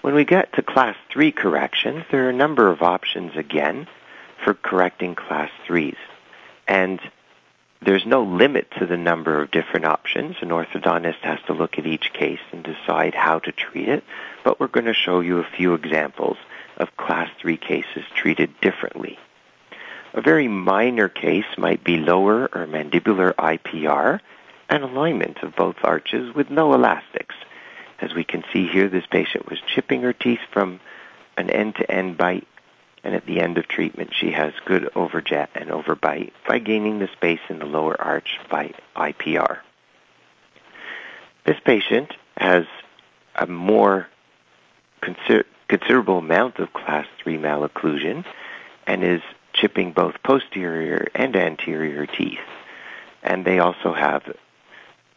When 0.00 0.14
we 0.14 0.24
get 0.24 0.52
to 0.54 0.62
class 0.62 0.96
3 1.12 1.32
corrections, 1.32 2.04
there 2.10 2.26
are 2.26 2.30
a 2.30 2.34
number 2.34 2.68
of 2.68 2.82
options 2.82 3.36
again 3.36 3.86
for 4.42 4.54
correcting 4.54 5.14
class 5.14 5.50
3s. 5.66 5.96
And 6.66 7.00
there's 7.84 8.06
no 8.06 8.22
limit 8.22 8.70
to 8.78 8.86
the 8.86 8.96
number 8.96 9.40
of 9.40 9.50
different 9.50 9.86
options. 9.86 10.36
An 10.40 10.48
orthodontist 10.48 11.20
has 11.20 11.38
to 11.46 11.52
look 11.52 11.78
at 11.78 11.86
each 11.86 12.12
case 12.12 12.40
and 12.52 12.62
decide 12.62 13.14
how 13.14 13.38
to 13.40 13.52
treat 13.52 13.88
it, 13.88 14.04
but 14.44 14.58
we're 14.58 14.68
going 14.68 14.86
to 14.86 14.94
show 14.94 15.20
you 15.20 15.38
a 15.38 15.56
few 15.56 15.74
examples 15.74 16.36
of 16.76 16.96
class 16.96 17.30
3 17.40 17.56
cases 17.56 18.04
treated 18.14 18.60
differently. 18.60 19.18
A 20.12 20.20
very 20.20 20.48
minor 20.48 21.08
case 21.08 21.44
might 21.58 21.82
be 21.82 21.96
lower 21.96 22.44
or 22.44 22.66
mandibular 22.66 23.34
IPR 23.34 24.20
and 24.68 24.82
alignment 24.82 25.42
of 25.42 25.56
both 25.56 25.76
arches 25.82 26.34
with 26.34 26.50
no 26.50 26.72
elastics. 26.74 27.34
As 28.00 28.14
we 28.14 28.24
can 28.24 28.44
see 28.52 28.66
here, 28.66 28.88
this 28.88 29.06
patient 29.06 29.48
was 29.48 29.60
chipping 29.66 30.02
her 30.02 30.12
teeth 30.12 30.40
from 30.52 30.80
an 31.36 31.50
end-to-end 31.50 32.16
bite, 32.16 32.46
and 33.04 33.14
at 33.14 33.26
the 33.26 33.40
end 33.40 33.58
of 33.58 33.68
treatment, 33.68 34.10
she 34.18 34.32
has 34.32 34.54
good 34.64 34.90
overjet 34.94 35.48
and 35.54 35.68
overbite 35.68 36.32
by 36.48 36.58
gaining 36.58 36.98
the 36.98 37.08
space 37.08 37.40
in 37.50 37.58
the 37.58 37.66
lower 37.66 38.00
arch 38.00 38.40
by 38.50 38.72
IPR. 38.96 39.58
This 41.44 41.60
patient 41.64 42.12
has 42.38 42.64
a 43.36 43.46
more 43.46 44.08
consider- 45.02 45.44
considerable 45.68 46.18
amount 46.18 46.58
of 46.58 46.72
class 46.72 47.06
3 47.22 47.36
malocclusion 47.36 48.24
and 48.86 49.04
is 49.04 49.20
chipping 49.52 49.92
both 49.92 50.22
posterior 50.22 51.06
and 51.14 51.36
anterior 51.36 52.06
teeth. 52.06 52.38
And 53.22 53.44
they 53.44 53.58
also 53.58 53.92
have 53.92 54.22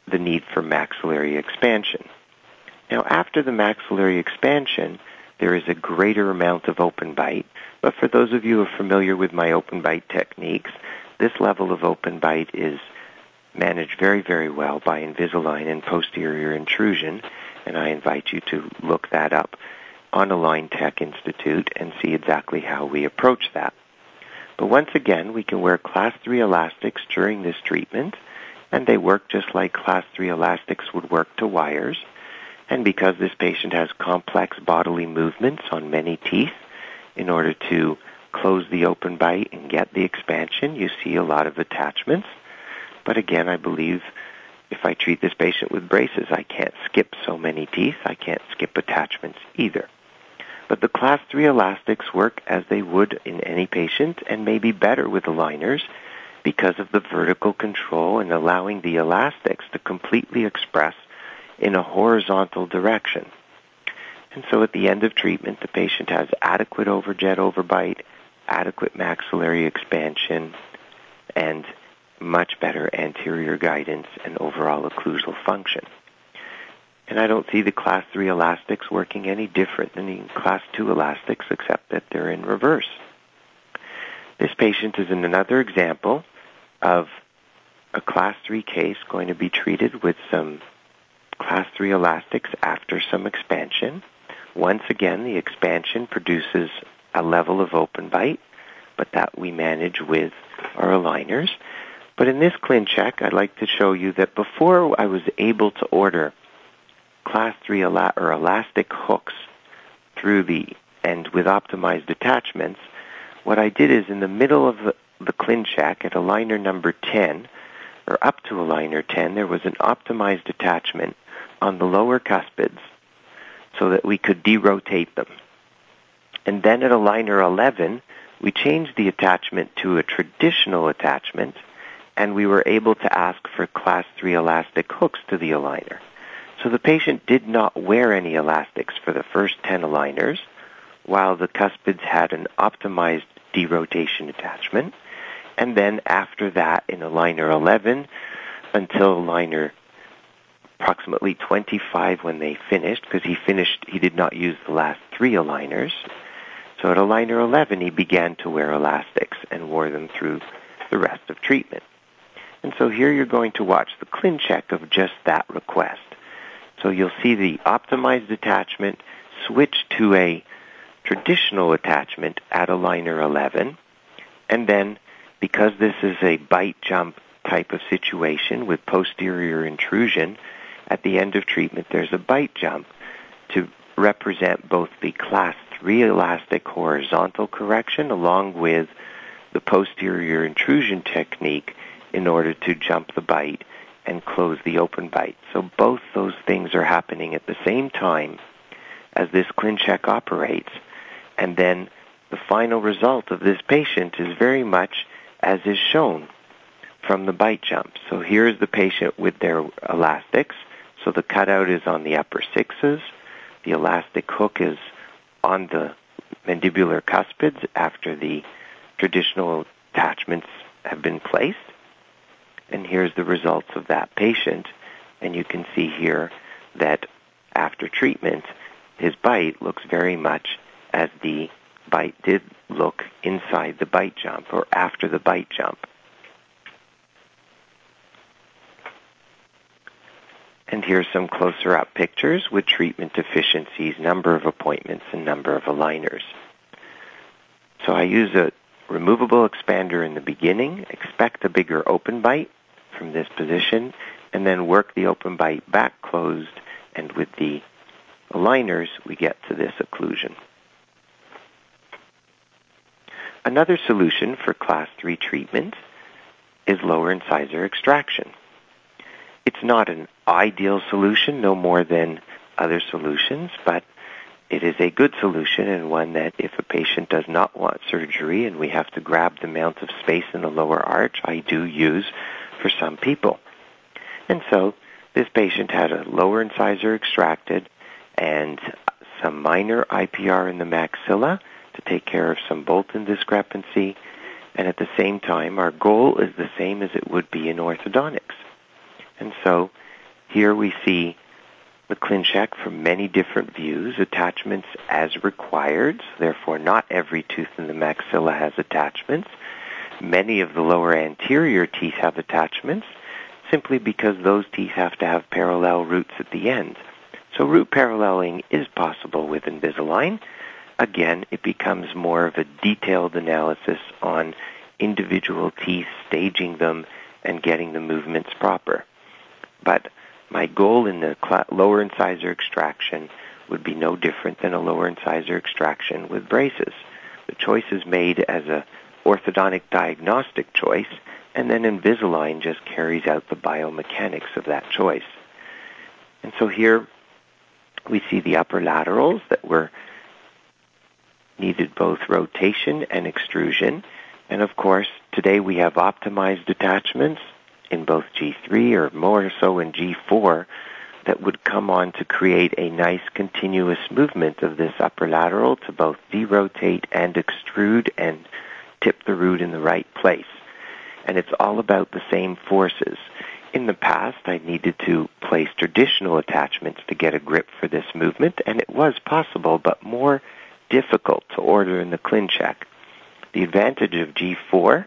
the 0.07 0.19
need 0.19 0.43
for 0.53 0.61
maxillary 0.61 1.37
expansion. 1.37 2.03
Now, 2.91 3.03
after 3.03 3.41
the 3.41 3.51
maxillary 3.51 4.17
expansion, 4.17 4.99
there 5.39 5.55
is 5.55 5.67
a 5.67 5.73
greater 5.73 6.29
amount 6.29 6.67
of 6.67 6.79
open 6.79 7.13
bite. 7.13 7.45
But 7.81 7.95
for 7.95 8.07
those 8.07 8.33
of 8.33 8.45
you 8.45 8.57
who 8.57 8.61
are 8.63 8.77
familiar 8.77 9.15
with 9.15 9.33
my 9.33 9.51
open 9.51 9.81
bite 9.81 10.09
techniques, 10.09 10.71
this 11.19 11.39
level 11.39 11.71
of 11.71 11.83
open 11.83 12.19
bite 12.19 12.51
is 12.53 12.79
managed 13.53 13.99
very, 13.99 14.21
very 14.21 14.49
well 14.49 14.79
by 14.79 15.01
Invisalign 15.01 15.67
and 15.67 15.81
posterior 15.83 16.53
intrusion, 16.53 17.21
and 17.65 17.77
I 17.77 17.89
invite 17.89 18.31
you 18.31 18.39
to 18.51 18.69
look 18.81 19.09
that 19.09 19.33
up 19.33 19.57
on 20.13 20.31
Align 20.31 20.69
Tech 20.69 21.01
Institute 21.01 21.71
and 21.75 21.91
see 22.01 22.13
exactly 22.13 22.61
how 22.61 22.85
we 22.85 23.03
approach 23.03 23.49
that. 23.53 23.73
But 24.57 24.67
once 24.67 24.89
again, 24.95 25.33
we 25.33 25.43
can 25.43 25.61
wear 25.61 25.77
class 25.77 26.13
3 26.23 26.39
elastics 26.39 27.01
during 27.13 27.43
this 27.43 27.57
treatment, 27.63 28.15
and 28.71 28.87
they 28.87 28.97
work 28.97 29.29
just 29.29 29.53
like 29.53 29.73
class 29.73 30.03
3 30.15 30.29
elastics 30.29 30.93
would 30.93 31.09
work 31.09 31.35
to 31.37 31.47
wires. 31.47 31.97
And 32.69 32.83
because 32.83 33.15
this 33.17 33.33
patient 33.37 33.73
has 33.73 33.89
complex 33.97 34.59
bodily 34.59 35.05
movements 35.05 35.63
on 35.71 35.89
many 35.89 36.17
teeth, 36.17 36.53
in 37.15 37.29
order 37.29 37.53
to 37.69 37.97
close 38.31 38.65
the 38.69 38.85
open 38.85 39.17
bite 39.17 39.49
and 39.51 39.69
get 39.69 39.93
the 39.93 40.03
expansion, 40.03 40.75
you 40.75 40.89
see 41.03 41.15
a 41.15 41.23
lot 41.23 41.47
of 41.47 41.57
attachments. 41.57 42.27
But 43.05 43.17
again, 43.17 43.47
I 43.49 43.57
believe 43.57 44.03
if 44.69 44.85
I 44.85 44.93
treat 44.93 45.21
this 45.21 45.33
patient 45.33 45.71
with 45.71 45.87
braces, 45.89 46.27
I 46.29 46.43
can't 46.43 46.73
skip 46.85 47.15
so 47.25 47.37
many 47.37 47.65
teeth. 47.65 47.95
I 48.05 48.15
can't 48.15 48.41
skip 48.51 48.77
attachments 48.77 49.39
either. 49.55 49.87
But 50.67 50.81
the 50.81 50.89
class 50.89 51.21
3 51.29 51.45
elastics 51.45 52.13
work 52.13 52.41
as 52.45 52.65
they 52.69 52.81
would 52.81 53.21
in 53.23 53.39
any 53.41 53.65
patient 53.65 54.21
and 54.27 54.43
may 54.43 54.59
be 54.59 54.73
better 54.73 55.07
with 55.07 55.23
aligners 55.23 55.81
because 56.43 56.77
of 56.79 56.91
the 56.91 56.99
vertical 56.99 57.53
control 57.53 58.19
and 58.19 58.31
allowing 58.31 58.81
the 58.81 58.97
elastics 58.97 59.65
to 59.71 59.79
completely 59.79 60.43
express 60.43 60.93
in 61.59 61.75
a 61.75 61.83
horizontal 61.83 62.67
direction. 62.67 63.25
And 64.33 64.43
so 64.51 64.63
at 64.63 64.71
the 64.71 64.89
end 64.89 65.03
of 65.03 65.15
treatment, 65.15 65.61
the 65.61 65.67
patient 65.67 66.09
has 66.09 66.27
adequate 66.41 66.87
overjet 66.87 67.37
overbite, 67.37 68.01
adequate 68.47 68.95
maxillary 68.95 69.65
expansion, 69.65 70.53
and 71.35 71.65
much 72.19 72.59
better 72.59 72.89
anterior 72.93 73.57
guidance 73.57 74.07
and 74.23 74.37
overall 74.37 74.89
occlusal 74.89 75.35
function. 75.45 75.85
And 77.07 77.19
I 77.19 77.27
don't 77.27 77.49
see 77.51 77.61
the 77.61 77.71
class 77.71 78.03
3 78.11 78.27
elastics 78.27 78.91
working 78.91 79.27
any 79.27 79.47
different 79.47 79.93
than 79.93 80.07
the 80.07 80.21
class 80.33 80.61
2 80.73 80.91
elastics 80.91 81.45
except 81.49 81.89
that 81.89 82.03
they're 82.11 82.31
in 82.31 82.45
reverse. 82.45 82.89
This 84.39 84.53
patient 84.55 84.99
is 84.99 85.09
in 85.09 85.23
another 85.23 85.59
example 85.59 86.23
of 86.81 87.07
a 87.93 88.01
class 88.01 88.35
3 88.45 88.61
case 88.61 88.97
going 89.09 89.29
to 89.29 89.35
be 89.35 89.49
treated 89.49 90.03
with 90.03 90.17
some 90.29 90.61
class 91.39 91.67
3 91.75 91.91
elastics 91.91 92.49
after 92.61 93.01
some 93.11 93.27
expansion. 93.27 94.03
Once 94.55 94.83
again, 94.89 95.23
the 95.23 95.37
expansion 95.37 96.07
produces 96.07 96.69
a 97.13 97.21
level 97.21 97.61
of 97.61 97.73
open 97.73 98.09
bite, 98.09 98.39
but 98.95 99.11
that 99.13 99.37
we 99.37 99.51
manage 99.51 100.01
with 100.01 100.33
our 100.75 100.89
aligners. 100.89 101.49
But 102.15 102.27
in 102.27 102.39
this 102.39 102.53
ClinCheck, 102.53 103.21
I'd 103.21 103.33
like 103.33 103.55
to 103.57 103.67
show 103.67 103.93
you 103.93 104.11
that 104.13 104.33
before 104.33 104.99
I 104.99 105.05
was 105.05 105.21
able 105.37 105.71
to 105.71 105.85
order 105.85 106.33
class 107.23 107.55
3 107.65 107.83
ela- 107.83 108.13
or 108.17 108.31
elastic 108.31 108.91
hooks 108.91 109.33
through 110.15 110.43
the 110.43 110.67
and 111.03 111.27
with 111.29 111.45
optimized 111.45 112.09
attachments, 112.09 112.79
what 113.43 113.59
I 113.59 113.69
did 113.69 113.91
is 113.91 114.09
in 114.09 114.19
the 114.19 114.27
middle 114.27 114.67
of 114.67 114.77
the, 114.77 114.95
the 115.19 115.31
ClinCheck 115.31 116.03
at 116.03 116.13
aligner 116.13 116.59
number 116.59 116.91
10, 116.91 117.47
or 118.07 118.17
up 118.21 118.41
to 118.43 118.55
aligner 118.55 119.05
10, 119.07 119.35
there 119.35 119.47
was 119.47 119.61
an 119.63 119.75
optimized 119.79 120.49
attachment 120.49 121.15
on 121.61 121.77
the 121.77 121.85
lower 121.85 122.19
cuspids 122.19 122.79
so 123.79 123.89
that 123.89 124.05
we 124.05 124.17
could 124.17 124.43
derotate 124.43 125.13
them. 125.15 125.27
And 126.45 126.63
then 126.63 126.83
at 126.83 126.91
aligner 126.91 127.43
11, 127.43 128.01
we 128.41 128.51
changed 128.51 128.93
the 128.95 129.07
attachment 129.07 129.75
to 129.77 129.97
a 129.97 130.03
traditional 130.03 130.87
attachment, 130.87 131.55
and 132.15 132.35
we 132.35 132.45
were 132.45 132.63
able 132.65 132.95
to 132.95 133.17
ask 133.17 133.47
for 133.55 133.67
class 133.67 134.05
3 134.17 134.33
elastic 134.33 134.91
hooks 134.91 135.19
to 135.29 135.37
the 135.37 135.51
aligner. 135.51 135.99
So 136.63 136.69
the 136.69 136.79
patient 136.79 137.25
did 137.25 137.47
not 137.47 137.75
wear 137.75 138.13
any 138.13 138.35
elastics 138.35 138.95
for 139.03 139.13
the 139.13 139.23
first 139.23 139.55
10 139.63 139.81
aligners, 139.81 140.39
while 141.05 141.35
the 141.35 141.47
cuspids 141.47 142.01
had 142.01 142.33
an 142.33 142.47
optimized 142.57 143.23
derotation 143.53 144.29
attachment. 144.29 144.93
And 145.57 145.75
then 145.75 146.01
after 146.05 146.49
that, 146.51 146.83
in 146.87 146.99
aligner 146.99 147.51
11 147.51 148.07
until 148.73 149.21
aligner 149.21 149.71
approximately 150.79 151.33
25 151.33 152.23
when 152.23 152.39
they 152.39 152.57
finished, 152.69 153.03
because 153.03 153.23
he 153.23 153.35
finished, 153.35 153.85
he 153.87 153.99
did 153.99 154.15
not 154.15 154.35
use 154.35 154.57
the 154.65 154.73
last 154.73 154.99
three 155.15 155.33
aligners. 155.33 155.91
So 156.81 156.91
at 156.91 156.97
aligner 156.97 157.43
11, 157.43 157.81
he 157.81 157.89
began 157.89 158.35
to 158.37 158.49
wear 158.49 158.71
elastics 158.71 159.37
and 159.49 159.69
wore 159.69 159.89
them 159.89 160.07
through 160.07 160.41
the 160.91 160.99
rest 160.99 161.29
of 161.29 161.41
treatment. 161.41 161.83
And 162.63 162.73
so 162.77 162.89
here 162.89 163.11
you're 163.11 163.25
going 163.25 163.53
to 163.53 163.63
watch 163.63 163.89
the 163.99 164.05
ClinCheck 164.05 164.71
of 164.71 164.89
just 164.89 165.13
that 165.25 165.45
request. 165.49 166.01
So 166.81 166.89
you'll 166.89 167.11
see 167.23 167.33
the 167.35 167.59
optimized 167.65 168.29
attachment 168.29 168.99
switch 169.47 169.75
to 169.97 170.13
a 170.13 170.43
traditional 171.03 171.73
attachment 171.73 172.39
at 172.51 172.69
aligner 172.69 173.23
11. 173.23 173.77
And 174.49 174.67
then 174.67 174.99
because 175.39 175.71
this 175.79 175.95
is 176.03 176.17
a 176.21 176.37
bite 176.37 176.81
jump 176.81 177.19
type 177.47 177.71
of 177.71 177.79
situation 177.89 178.67
with 178.67 178.85
posterior 178.85 179.65
intrusion, 179.65 180.37
at 180.87 181.03
the 181.03 181.19
end 181.19 181.35
of 181.35 181.45
treatment 181.45 181.87
there's 181.91 182.13
a 182.13 182.17
bite 182.17 182.55
jump 182.55 182.87
to 183.49 183.67
represent 183.97 184.67
both 184.67 184.89
the 185.01 185.11
class 185.11 185.55
3 185.79 186.03
elastic 186.03 186.67
horizontal 186.67 187.47
correction 187.47 188.11
along 188.11 188.53
with 188.53 188.87
the 189.53 189.61
posterior 189.61 190.45
intrusion 190.45 191.01
technique 191.01 191.75
in 192.13 192.27
order 192.27 192.53
to 192.53 192.75
jump 192.75 193.13
the 193.15 193.21
bite 193.21 193.63
and 194.05 194.23
close 194.23 194.57
the 194.63 194.79
open 194.79 195.09
bite. 195.09 195.37
So 195.53 195.69
both 195.77 195.99
those 196.15 196.33
things 196.45 196.73
are 196.73 196.83
happening 196.83 197.35
at 197.35 197.45
the 197.45 197.57
same 197.65 197.89
time 197.89 198.39
as 199.13 199.29
this 199.31 199.47
ClinCheck 199.57 200.07
operates. 200.07 200.71
And 201.37 201.57
then 201.57 201.89
the 202.29 202.39
final 202.49 202.81
result 202.81 203.31
of 203.31 203.41
this 203.41 203.59
patient 203.67 204.15
is 204.19 204.37
very 204.37 204.63
much 204.63 205.05
as 205.41 205.59
is 205.65 205.77
shown 205.77 206.27
from 207.05 207.25
the 207.25 207.33
bite 207.33 207.61
jump. 207.61 207.93
So 208.09 208.21
here's 208.21 208.59
the 208.59 208.67
patient 208.67 209.17
with 209.19 209.39
their 209.39 209.63
elastics. 209.89 210.55
So 211.03 211.11
the 211.11 211.23
cutout 211.23 211.69
is 211.69 211.81
on 211.85 212.03
the 212.03 212.17
upper 212.17 212.41
sixes. 212.53 213.01
The 213.63 213.71
elastic 213.71 214.29
hook 214.31 214.59
is 214.61 214.77
on 215.43 215.67
the 215.67 215.93
mandibular 216.47 217.01
cuspids 217.01 217.63
after 217.75 218.15
the 218.15 218.43
traditional 218.97 219.65
attachments 219.93 220.47
have 220.83 221.01
been 221.01 221.19
placed. 221.19 221.57
And 222.69 222.85
here's 222.85 223.13
the 223.15 223.23
results 223.23 223.69
of 223.75 223.87
that 223.87 224.15
patient. 224.15 224.67
And 225.21 225.35
you 225.35 225.43
can 225.43 225.65
see 225.75 225.87
here 225.89 226.31
that 226.75 227.05
after 227.55 227.87
treatment, 227.87 228.45
his 228.97 229.15
bite 229.15 229.61
looks 229.61 229.83
very 229.89 230.15
much 230.15 230.59
as 230.93 231.09
the 231.21 231.49
bite 231.89 232.21
did 232.23 232.41
look 232.69 233.03
inside 233.23 233.77
the 233.79 233.85
bite 233.85 234.15
jump 234.15 234.53
or 234.53 234.67
after 234.71 235.07
the 235.07 235.19
bite 235.19 235.49
jump. 235.49 235.79
And 240.69 240.83
here's 240.83 241.07
some 241.13 241.27
closer 241.27 241.75
up 241.77 241.93
pictures 241.93 242.51
with 242.51 242.65
treatment 242.65 243.13
efficiencies, 243.17 243.95
number 243.99 244.35
of 244.35 244.45
appointments, 244.45 245.05
and 245.13 245.23
number 245.23 245.55
of 245.55 245.63
aligners. 245.63 246.23
So 247.85 247.93
I 247.93 248.03
use 248.03 248.35
a 248.35 248.51
removable 248.89 249.47
expander 249.47 250.05
in 250.05 250.13
the 250.13 250.21
beginning, 250.21 250.85
expect 250.89 251.45
a 251.45 251.49
bigger 251.49 251.87
open 251.87 252.21
bite 252.21 252.51
from 252.97 253.13
this 253.13 253.27
position, 253.37 253.93
and 254.33 254.45
then 254.45 254.67
work 254.67 254.93
the 254.93 255.07
open 255.07 255.37
bite 255.37 255.69
back 255.71 256.01
closed, 256.01 256.49
and 256.95 257.11
with 257.13 257.29
the 257.37 257.61
aligners, 258.33 258.89
we 259.05 259.15
get 259.15 259.37
to 259.47 259.55
this 259.55 259.73
occlusion. 259.79 260.35
Another 263.45 263.77
solution 263.87 264.35
for 264.35 264.53
class 264.53 264.89
3 264.97 265.15
treatment 265.15 265.75
is 266.65 266.81
lower 266.83 267.09
incisor 267.09 267.63
extraction. 267.63 268.33
It's 269.47 269.63
not 269.63 269.87
an 269.87 270.09
ideal 270.27 270.81
solution, 270.89 271.39
no 271.39 271.55
more 271.55 271.85
than 271.85 272.19
other 272.57 272.81
solutions, 272.91 273.49
but 273.65 273.85
it 274.49 274.61
is 274.61 274.75
a 274.77 274.89
good 274.89 275.13
solution 275.21 275.69
and 275.69 275.89
one 275.89 276.11
that 276.13 276.33
if 276.37 276.51
a 276.59 276.63
patient 276.63 277.07
does 277.07 277.23
not 277.29 277.57
want 277.57 277.79
surgery 277.89 278.45
and 278.45 278.57
we 278.59 278.67
have 278.67 278.91
to 278.91 278.99
grab 278.99 279.39
the 279.39 279.47
amount 279.47 279.77
of 279.81 279.87
space 280.03 280.25
in 280.33 280.41
the 280.41 280.49
lower 280.49 280.85
arch, 280.85 281.21
I 281.23 281.39
do 281.39 281.63
use 281.63 282.03
for 282.61 282.69
some 282.69 282.97
people. 282.97 283.39
And 284.27 284.41
so 284.49 284.73
this 285.13 285.29
patient 285.33 285.71
had 285.71 285.93
a 285.93 286.03
lower 286.03 286.41
incisor 286.41 286.93
extracted 286.93 287.69
and 288.15 288.59
some 289.23 289.41
minor 289.41 289.85
IPR 289.85 290.49
in 290.49 290.57
the 290.57 290.65
maxilla 290.65 291.39
to 291.75 291.81
take 291.83 292.05
care 292.05 292.29
of 292.33 292.37
some 292.49 292.65
Bolton 292.65 293.05
discrepancy. 293.05 293.95
And 294.55 294.67
at 294.67 294.75
the 294.75 294.89
same 294.97 295.21
time, 295.21 295.57
our 295.57 295.71
goal 295.71 296.17
is 296.17 296.35
the 296.35 296.49
same 296.57 296.83
as 296.83 296.89
it 296.93 297.09
would 297.09 297.31
be 297.31 297.47
in 297.47 297.57
orthodontics. 297.57 298.35
And 299.19 299.33
so 299.43 299.69
here 300.29 300.53
we 300.53 300.73
see 300.85 301.17
the 301.87 301.95
ClinCheck 301.95 302.55
from 302.55 302.83
many 302.83 303.07
different 303.07 303.55
views, 303.55 303.95
attachments 303.97 304.67
as 304.89 305.23
required, 305.23 306.01
therefore 306.19 306.59
not 306.59 306.85
every 306.89 307.23
tooth 307.23 307.47
in 307.57 307.67
the 307.67 307.73
maxilla 307.73 308.37
has 308.37 308.53
attachments. 308.57 309.29
Many 310.01 310.41
of 310.41 310.53
the 310.53 310.61
lower 310.61 310.93
anterior 310.95 311.65
teeth 311.65 311.95
have 311.95 312.17
attachments 312.17 312.85
simply 313.49 313.79
because 313.79 314.17
those 314.21 314.45
teeth 314.51 314.71
have 314.71 314.97
to 314.97 315.05
have 315.05 315.29
parallel 315.29 315.85
roots 315.85 316.11
at 316.19 316.29
the 316.31 316.49
end. 316.49 316.75
So 317.37 317.45
root 317.45 317.71
paralleling 317.71 318.43
is 318.49 318.67
possible 318.67 319.27
with 319.27 319.43
Invisalign. 319.43 320.19
Again, 320.79 321.25
it 321.31 321.41
becomes 321.41 321.95
more 321.95 322.25
of 322.25 322.35
a 322.35 322.45
detailed 322.61 323.15
analysis 323.15 323.79
on 324.01 324.35
individual 324.79 325.51
teeth, 325.51 325.87
staging 326.07 326.57
them, 326.57 326.85
and 327.23 327.41
getting 327.41 327.73
the 327.73 327.79
movements 327.79 328.29
proper. 328.39 328.85
But 329.63 329.89
my 330.29 330.45
goal 330.45 330.87
in 330.87 330.99
the 330.99 331.15
cl- 331.23 331.45
lower 331.51 331.81
incisor 331.81 332.31
extraction 332.31 333.09
would 333.49 333.63
be 333.63 333.75
no 333.75 333.95
different 333.95 334.39
than 334.41 334.53
a 334.53 334.59
lower 334.59 334.87
incisor 334.87 335.37
extraction 335.37 336.09
with 336.09 336.29
braces. 336.29 336.73
The 337.27 337.35
choice 337.35 337.65
is 337.71 337.85
made 337.85 338.19
as 338.19 338.45
a 338.45 338.65
orthodontic 339.05 339.61
diagnostic 339.71 340.53
choice, 340.53 340.87
and 341.33 341.49
then 341.49 341.63
Invisalign 341.63 342.41
just 342.41 342.63
carries 342.65 343.07
out 343.07 343.29
the 343.29 343.35
biomechanics 343.35 344.35
of 344.35 344.45
that 344.45 344.69
choice. 344.69 345.03
And 346.23 346.33
so 346.39 346.47
here 346.47 346.87
we 347.89 348.01
see 348.09 348.19
the 348.19 348.37
upper 348.37 348.61
laterals 348.61 349.21
that 349.29 349.45
were 349.45 349.71
needed 351.39 351.73
both 351.75 351.99
rotation 352.09 352.83
and 352.89 353.07
extrusion. 353.07 353.83
And 354.29 354.41
of 354.41 354.55
course, 354.55 354.87
today 355.13 355.39
we 355.39 355.57
have 355.57 355.75
optimized 355.75 356.49
attachments 356.49 357.21
in 357.71 357.85
both 357.85 358.05
G3 358.15 358.73
or 358.73 358.95
more 358.95 359.31
so 359.39 359.59
in 359.59 359.71
G4 359.71 360.45
that 361.05 361.21
would 361.21 361.43
come 361.43 361.69
on 361.69 361.93
to 361.93 362.05
create 362.05 362.53
a 362.57 362.69
nice 362.69 363.01
continuous 363.13 363.79
movement 363.89 364.43
of 364.43 364.57
this 364.57 364.73
upper 364.79 365.07
lateral 365.07 365.55
to 365.55 365.71
both 365.71 365.97
derotate 366.11 366.83
and 366.91 367.15
extrude 367.15 367.89
and 367.97 368.27
tip 368.81 369.03
the 369.05 369.15
root 369.15 369.41
in 369.41 369.51
the 369.51 369.59
right 369.59 369.87
place. 369.93 370.25
And 371.05 371.17
it's 371.17 371.31
all 371.39 371.59
about 371.59 371.91
the 371.91 372.03
same 372.11 372.35
forces. 372.35 372.97
In 373.53 373.65
the 373.65 373.73
past, 373.73 374.17
I 374.25 374.39
needed 374.39 374.75
to 374.85 375.09
place 375.21 375.47
traditional 375.57 376.17
attachments 376.17 376.81
to 376.87 376.95
get 376.95 377.13
a 377.13 377.19
grip 377.19 377.47
for 377.59 377.69
this 377.69 377.85
movement, 377.95 378.41
and 378.45 378.59
it 378.59 378.69
was 378.69 378.99
possible, 378.99 379.57
but 379.57 379.81
more 379.81 380.21
difficult 380.69 381.23
to 381.29 381.37
order 381.37 381.79
in 381.79 381.89
the 381.89 381.97
ClinCheck. 381.97 382.55
The 383.31 383.43
advantage 383.43 383.95
of 383.95 384.13
G4 384.13 384.85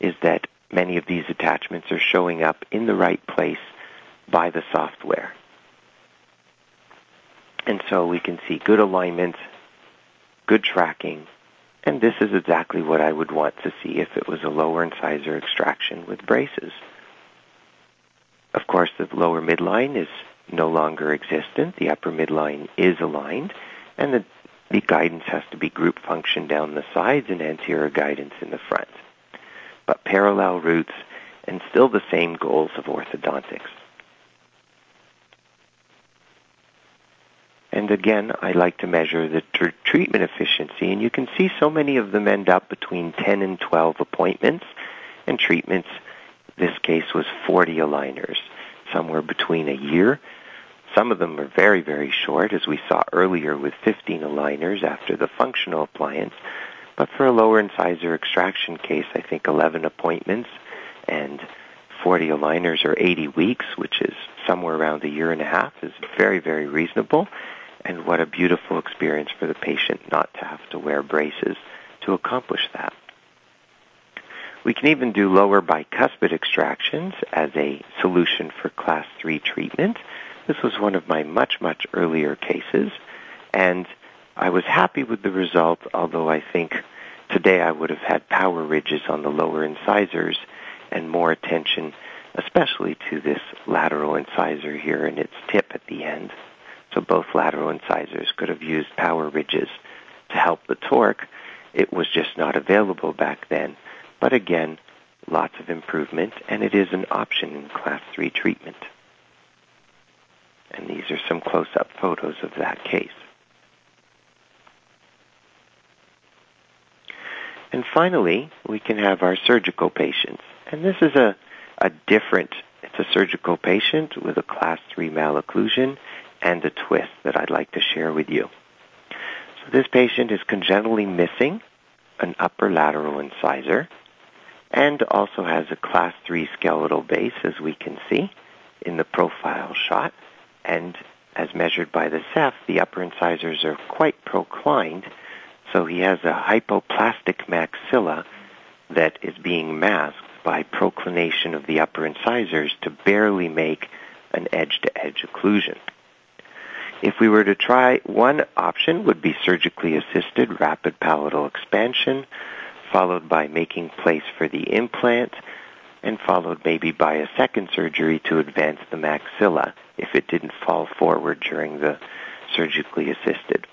is 0.00 0.14
that 0.20 0.46
many 0.72 0.96
of 0.96 1.06
these 1.06 1.24
attachments 1.28 1.90
are 1.90 1.98
showing 1.98 2.42
up 2.42 2.64
in 2.70 2.86
the 2.86 2.94
right 2.94 3.24
place 3.26 3.58
by 4.30 4.50
the 4.50 4.62
software. 4.72 5.32
And 7.66 7.82
so 7.88 8.06
we 8.06 8.20
can 8.20 8.38
see 8.48 8.58
good 8.58 8.80
alignment, 8.80 9.36
good 10.46 10.62
tracking, 10.62 11.26
and 11.84 12.00
this 12.00 12.14
is 12.20 12.34
exactly 12.34 12.82
what 12.82 13.00
I 13.00 13.12
would 13.12 13.32
want 13.32 13.54
to 13.62 13.72
see 13.82 13.98
if 13.98 14.16
it 14.16 14.28
was 14.28 14.42
a 14.42 14.48
lower 14.48 14.82
incisor 14.82 15.36
extraction 15.36 16.06
with 16.06 16.26
braces. 16.26 16.72
Of 18.52 18.66
course, 18.66 18.90
the 18.98 19.08
lower 19.12 19.40
midline 19.40 19.96
is 19.96 20.08
no 20.52 20.68
longer 20.68 21.12
existent. 21.12 21.76
The 21.76 21.90
upper 21.90 22.10
midline 22.10 22.68
is 22.76 23.00
aligned, 23.00 23.54
and 23.96 24.12
the, 24.12 24.24
the 24.70 24.80
guidance 24.80 25.24
has 25.26 25.42
to 25.52 25.56
be 25.56 25.70
group 25.70 25.98
function 26.00 26.48
down 26.48 26.74
the 26.74 26.84
sides 26.92 27.26
and 27.30 27.40
anterior 27.40 27.88
guidance 27.88 28.34
in 28.40 28.50
the 28.50 28.58
front 28.58 28.88
but 29.90 30.04
parallel 30.04 30.60
roots 30.60 30.92
and 31.48 31.60
still 31.68 31.88
the 31.88 32.02
same 32.12 32.34
goals 32.34 32.70
of 32.76 32.84
orthodontics. 32.84 33.66
And 37.72 37.90
again, 37.90 38.30
I 38.40 38.52
like 38.52 38.78
to 38.78 38.86
measure 38.86 39.28
the 39.28 39.42
tr- 39.52 39.74
treatment 39.82 40.22
efficiency, 40.22 40.92
and 40.92 41.02
you 41.02 41.10
can 41.10 41.26
see 41.36 41.50
so 41.58 41.68
many 41.68 41.96
of 41.96 42.12
them 42.12 42.28
end 42.28 42.48
up 42.48 42.68
between 42.68 43.12
10 43.14 43.42
and 43.42 43.58
12 43.58 43.96
appointments, 43.98 44.64
and 45.26 45.40
treatments, 45.40 45.88
this 46.56 46.78
case 46.84 47.12
was 47.12 47.26
40 47.48 47.78
aligners, 47.78 48.36
somewhere 48.92 49.22
between 49.22 49.68
a 49.68 49.74
year. 49.74 50.20
Some 50.94 51.10
of 51.10 51.18
them 51.18 51.40
are 51.40 51.48
very, 51.48 51.80
very 51.80 52.12
short, 52.12 52.52
as 52.52 52.64
we 52.64 52.78
saw 52.88 53.02
earlier 53.12 53.56
with 53.56 53.74
15 53.82 54.20
aligners 54.20 54.84
after 54.84 55.16
the 55.16 55.26
functional 55.26 55.82
appliance, 55.82 56.34
but 57.00 57.08
for 57.16 57.24
a 57.24 57.32
lower 57.32 57.58
incisor 57.58 58.14
extraction 58.14 58.76
case, 58.76 59.06
I 59.14 59.22
think 59.22 59.46
11 59.46 59.86
appointments 59.86 60.50
and 61.08 61.40
40 62.04 62.28
aligners 62.28 62.84
or 62.84 62.94
80 62.94 63.28
weeks, 63.28 63.64
which 63.78 64.02
is 64.02 64.12
somewhere 64.46 64.74
around 64.74 65.02
a 65.02 65.08
year 65.08 65.32
and 65.32 65.40
a 65.40 65.46
half, 65.46 65.72
is 65.82 65.94
very, 66.18 66.40
very 66.40 66.66
reasonable. 66.66 67.26
And 67.86 68.04
what 68.04 68.20
a 68.20 68.26
beautiful 68.26 68.78
experience 68.78 69.30
for 69.38 69.46
the 69.46 69.54
patient 69.54 70.12
not 70.12 70.28
to 70.34 70.44
have 70.44 70.60
to 70.72 70.78
wear 70.78 71.02
braces 71.02 71.56
to 72.02 72.12
accomplish 72.12 72.68
that. 72.74 72.92
We 74.62 74.74
can 74.74 74.88
even 74.88 75.12
do 75.12 75.32
lower 75.32 75.62
bicuspid 75.62 76.34
extractions 76.34 77.14
as 77.32 77.48
a 77.56 77.82
solution 78.02 78.52
for 78.60 78.68
class 78.68 79.06
3 79.22 79.38
treatment. 79.38 79.96
This 80.46 80.62
was 80.62 80.78
one 80.78 80.94
of 80.94 81.08
my 81.08 81.22
much, 81.22 81.62
much 81.62 81.86
earlier 81.94 82.36
cases, 82.36 82.92
and 83.54 83.86
I 84.40 84.48
was 84.48 84.64
happy 84.64 85.04
with 85.04 85.22
the 85.22 85.30
result, 85.30 85.80
although 85.92 86.30
I 86.30 86.40
think 86.40 86.74
today 87.28 87.60
I 87.60 87.72
would 87.72 87.90
have 87.90 87.98
had 87.98 88.26
power 88.30 88.62
ridges 88.64 89.02
on 89.06 89.22
the 89.22 89.28
lower 89.28 89.62
incisors 89.62 90.38
and 90.90 91.10
more 91.10 91.30
attention, 91.30 91.92
especially 92.34 92.96
to 93.10 93.20
this 93.20 93.42
lateral 93.66 94.14
incisor 94.14 94.74
here 94.74 95.04
and 95.04 95.18
its 95.18 95.34
tip 95.48 95.72
at 95.74 95.86
the 95.88 96.04
end. 96.04 96.32
So 96.94 97.02
both 97.02 97.26
lateral 97.34 97.68
incisors 97.68 98.32
could 98.34 98.48
have 98.48 98.62
used 98.62 98.88
power 98.96 99.28
ridges 99.28 99.68
to 100.30 100.36
help 100.38 100.66
the 100.66 100.74
torque. 100.74 101.28
It 101.74 101.92
was 101.92 102.08
just 102.08 102.38
not 102.38 102.56
available 102.56 103.12
back 103.12 103.46
then. 103.50 103.76
But 104.20 104.32
again, 104.32 104.78
lots 105.28 105.54
of 105.60 105.68
improvement, 105.68 106.32
and 106.48 106.62
it 106.62 106.74
is 106.74 106.88
an 106.92 107.04
option 107.10 107.56
in 107.56 107.68
class 107.68 108.00
3 108.14 108.30
treatment. 108.30 108.76
And 110.70 110.88
these 110.88 111.10
are 111.10 111.20
some 111.28 111.42
close-up 111.42 111.90
photos 112.00 112.36
of 112.42 112.52
that 112.56 112.82
case. 112.84 113.10
And 117.72 117.84
finally, 117.94 118.50
we 118.68 118.78
can 118.80 118.98
have 118.98 119.22
our 119.22 119.36
surgical 119.36 119.90
patients. 119.90 120.42
And 120.70 120.84
this 120.84 120.96
is 121.00 121.14
a, 121.14 121.36
a 121.78 121.90
different, 122.06 122.50
it's 122.82 122.98
a 122.98 123.12
surgical 123.12 123.56
patient 123.56 124.20
with 124.22 124.36
a 124.38 124.42
class 124.42 124.80
3 124.94 125.10
malocclusion 125.10 125.96
and 126.42 126.64
a 126.64 126.70
twist 126.70 127.10
that 127.22 127.36
I'd 127.36 127.50
like 127.50 127.70
to 127.72 127.80
share 127.80 128.12
with 128.12 128.28
you. 128.28 128.48
So 129.10 129.70
this 129.72 129.86
patient 129.86 130.30
is 130.32 130.40
congenitally 130.46 131.06
missing 131.06 131.62
an 132.18 132.34
upper 132.38 132.70
lateral 132.70 133.18
incisor 133.18 133.88
and 134.70 135.02
also 135.02 135.44
has 135.44 135.66
a 135.70 135.76
class 135.76 136.14
3 136.26 136.48
skeletal 136.58 137.02
base, 137.02 137.32
as 137.44 137.58
we 137.60 137.74
can 137.74 137.98
see 138.08 138.30
in 138.82 138.96
the 138.96 139.04
profile 139.04 139.74
shot. 139.74 140.12
And 140.64 140.96
as 141.36 141.54
measured 141.54 141.92
by 141.92 142.08
the 142.08 142.22
Ceph, 142.34 142.54
the 142.66 142.80
upper 142.80 143.02
incisors 143.02 143.64
are 143.64 143.76
quite 143.88 144.24
proclined 144.24 145.04
So 145.72 145.84
he 145.84 146.00
has 146.00 146.18
a 146.24 146.32
hypoplastic 146.32 147.46
maxilla 147.46 148.24
that 148.90 149.18
is 149.22 149.36
being 149.38 149.78
masked 149.78 150.18
by 150.44 150.62
proclination 150.62 151.54
of 151.54 151.66
the 151.66 151.80
upper 151.80 152.06
incisors 152.06 152.74
to 152.82 152.90
barely 152.90 153.48
make 153.48 153.88
an 154.32 154.48
edge-to-edge 154.52 155.24
occlusion. 155.28 155.78
If 157.02 157.18
we 157.20 157.28
were 157.28 157.44
to 157.44 157.54
try, 157.54 157.98
one 158.04 158.44
option 158.56 159.04
would 159.04 159.22
be 159.22 159.36
surgically 159.44 159.96
assisted 159.96 160.60
rapid 160.60 160.98
palatal 161.00 161.46
expansion, 161.46 162.26
followed 162.92 163.28
by 163.28 163.46
making 163.48 163.90
place 163.90 164.22
for 164.36 164.48
the 164.48 164.72
implant, 164.74 165.34
and 166.02 166.18
followed 166.20 166.60
maybe 166.64 166.92
by 166.92 167.14
a 167.14 167.28
second 167.36 167.70
surgery 167.74 168.18
to 168.24 168.38
advance 168.38 168.80
the 168.90 168.96
maxilla 168.96 169.72
if 169.98 170.14
it 170.14 170.28
didn't 170.28 170.52
fall 170.66 170.86
forward 170.98 171.40
during 171.40 171.80
the 171.80 171.98
surgically 172.54 173.10
assisted 173.10 173.66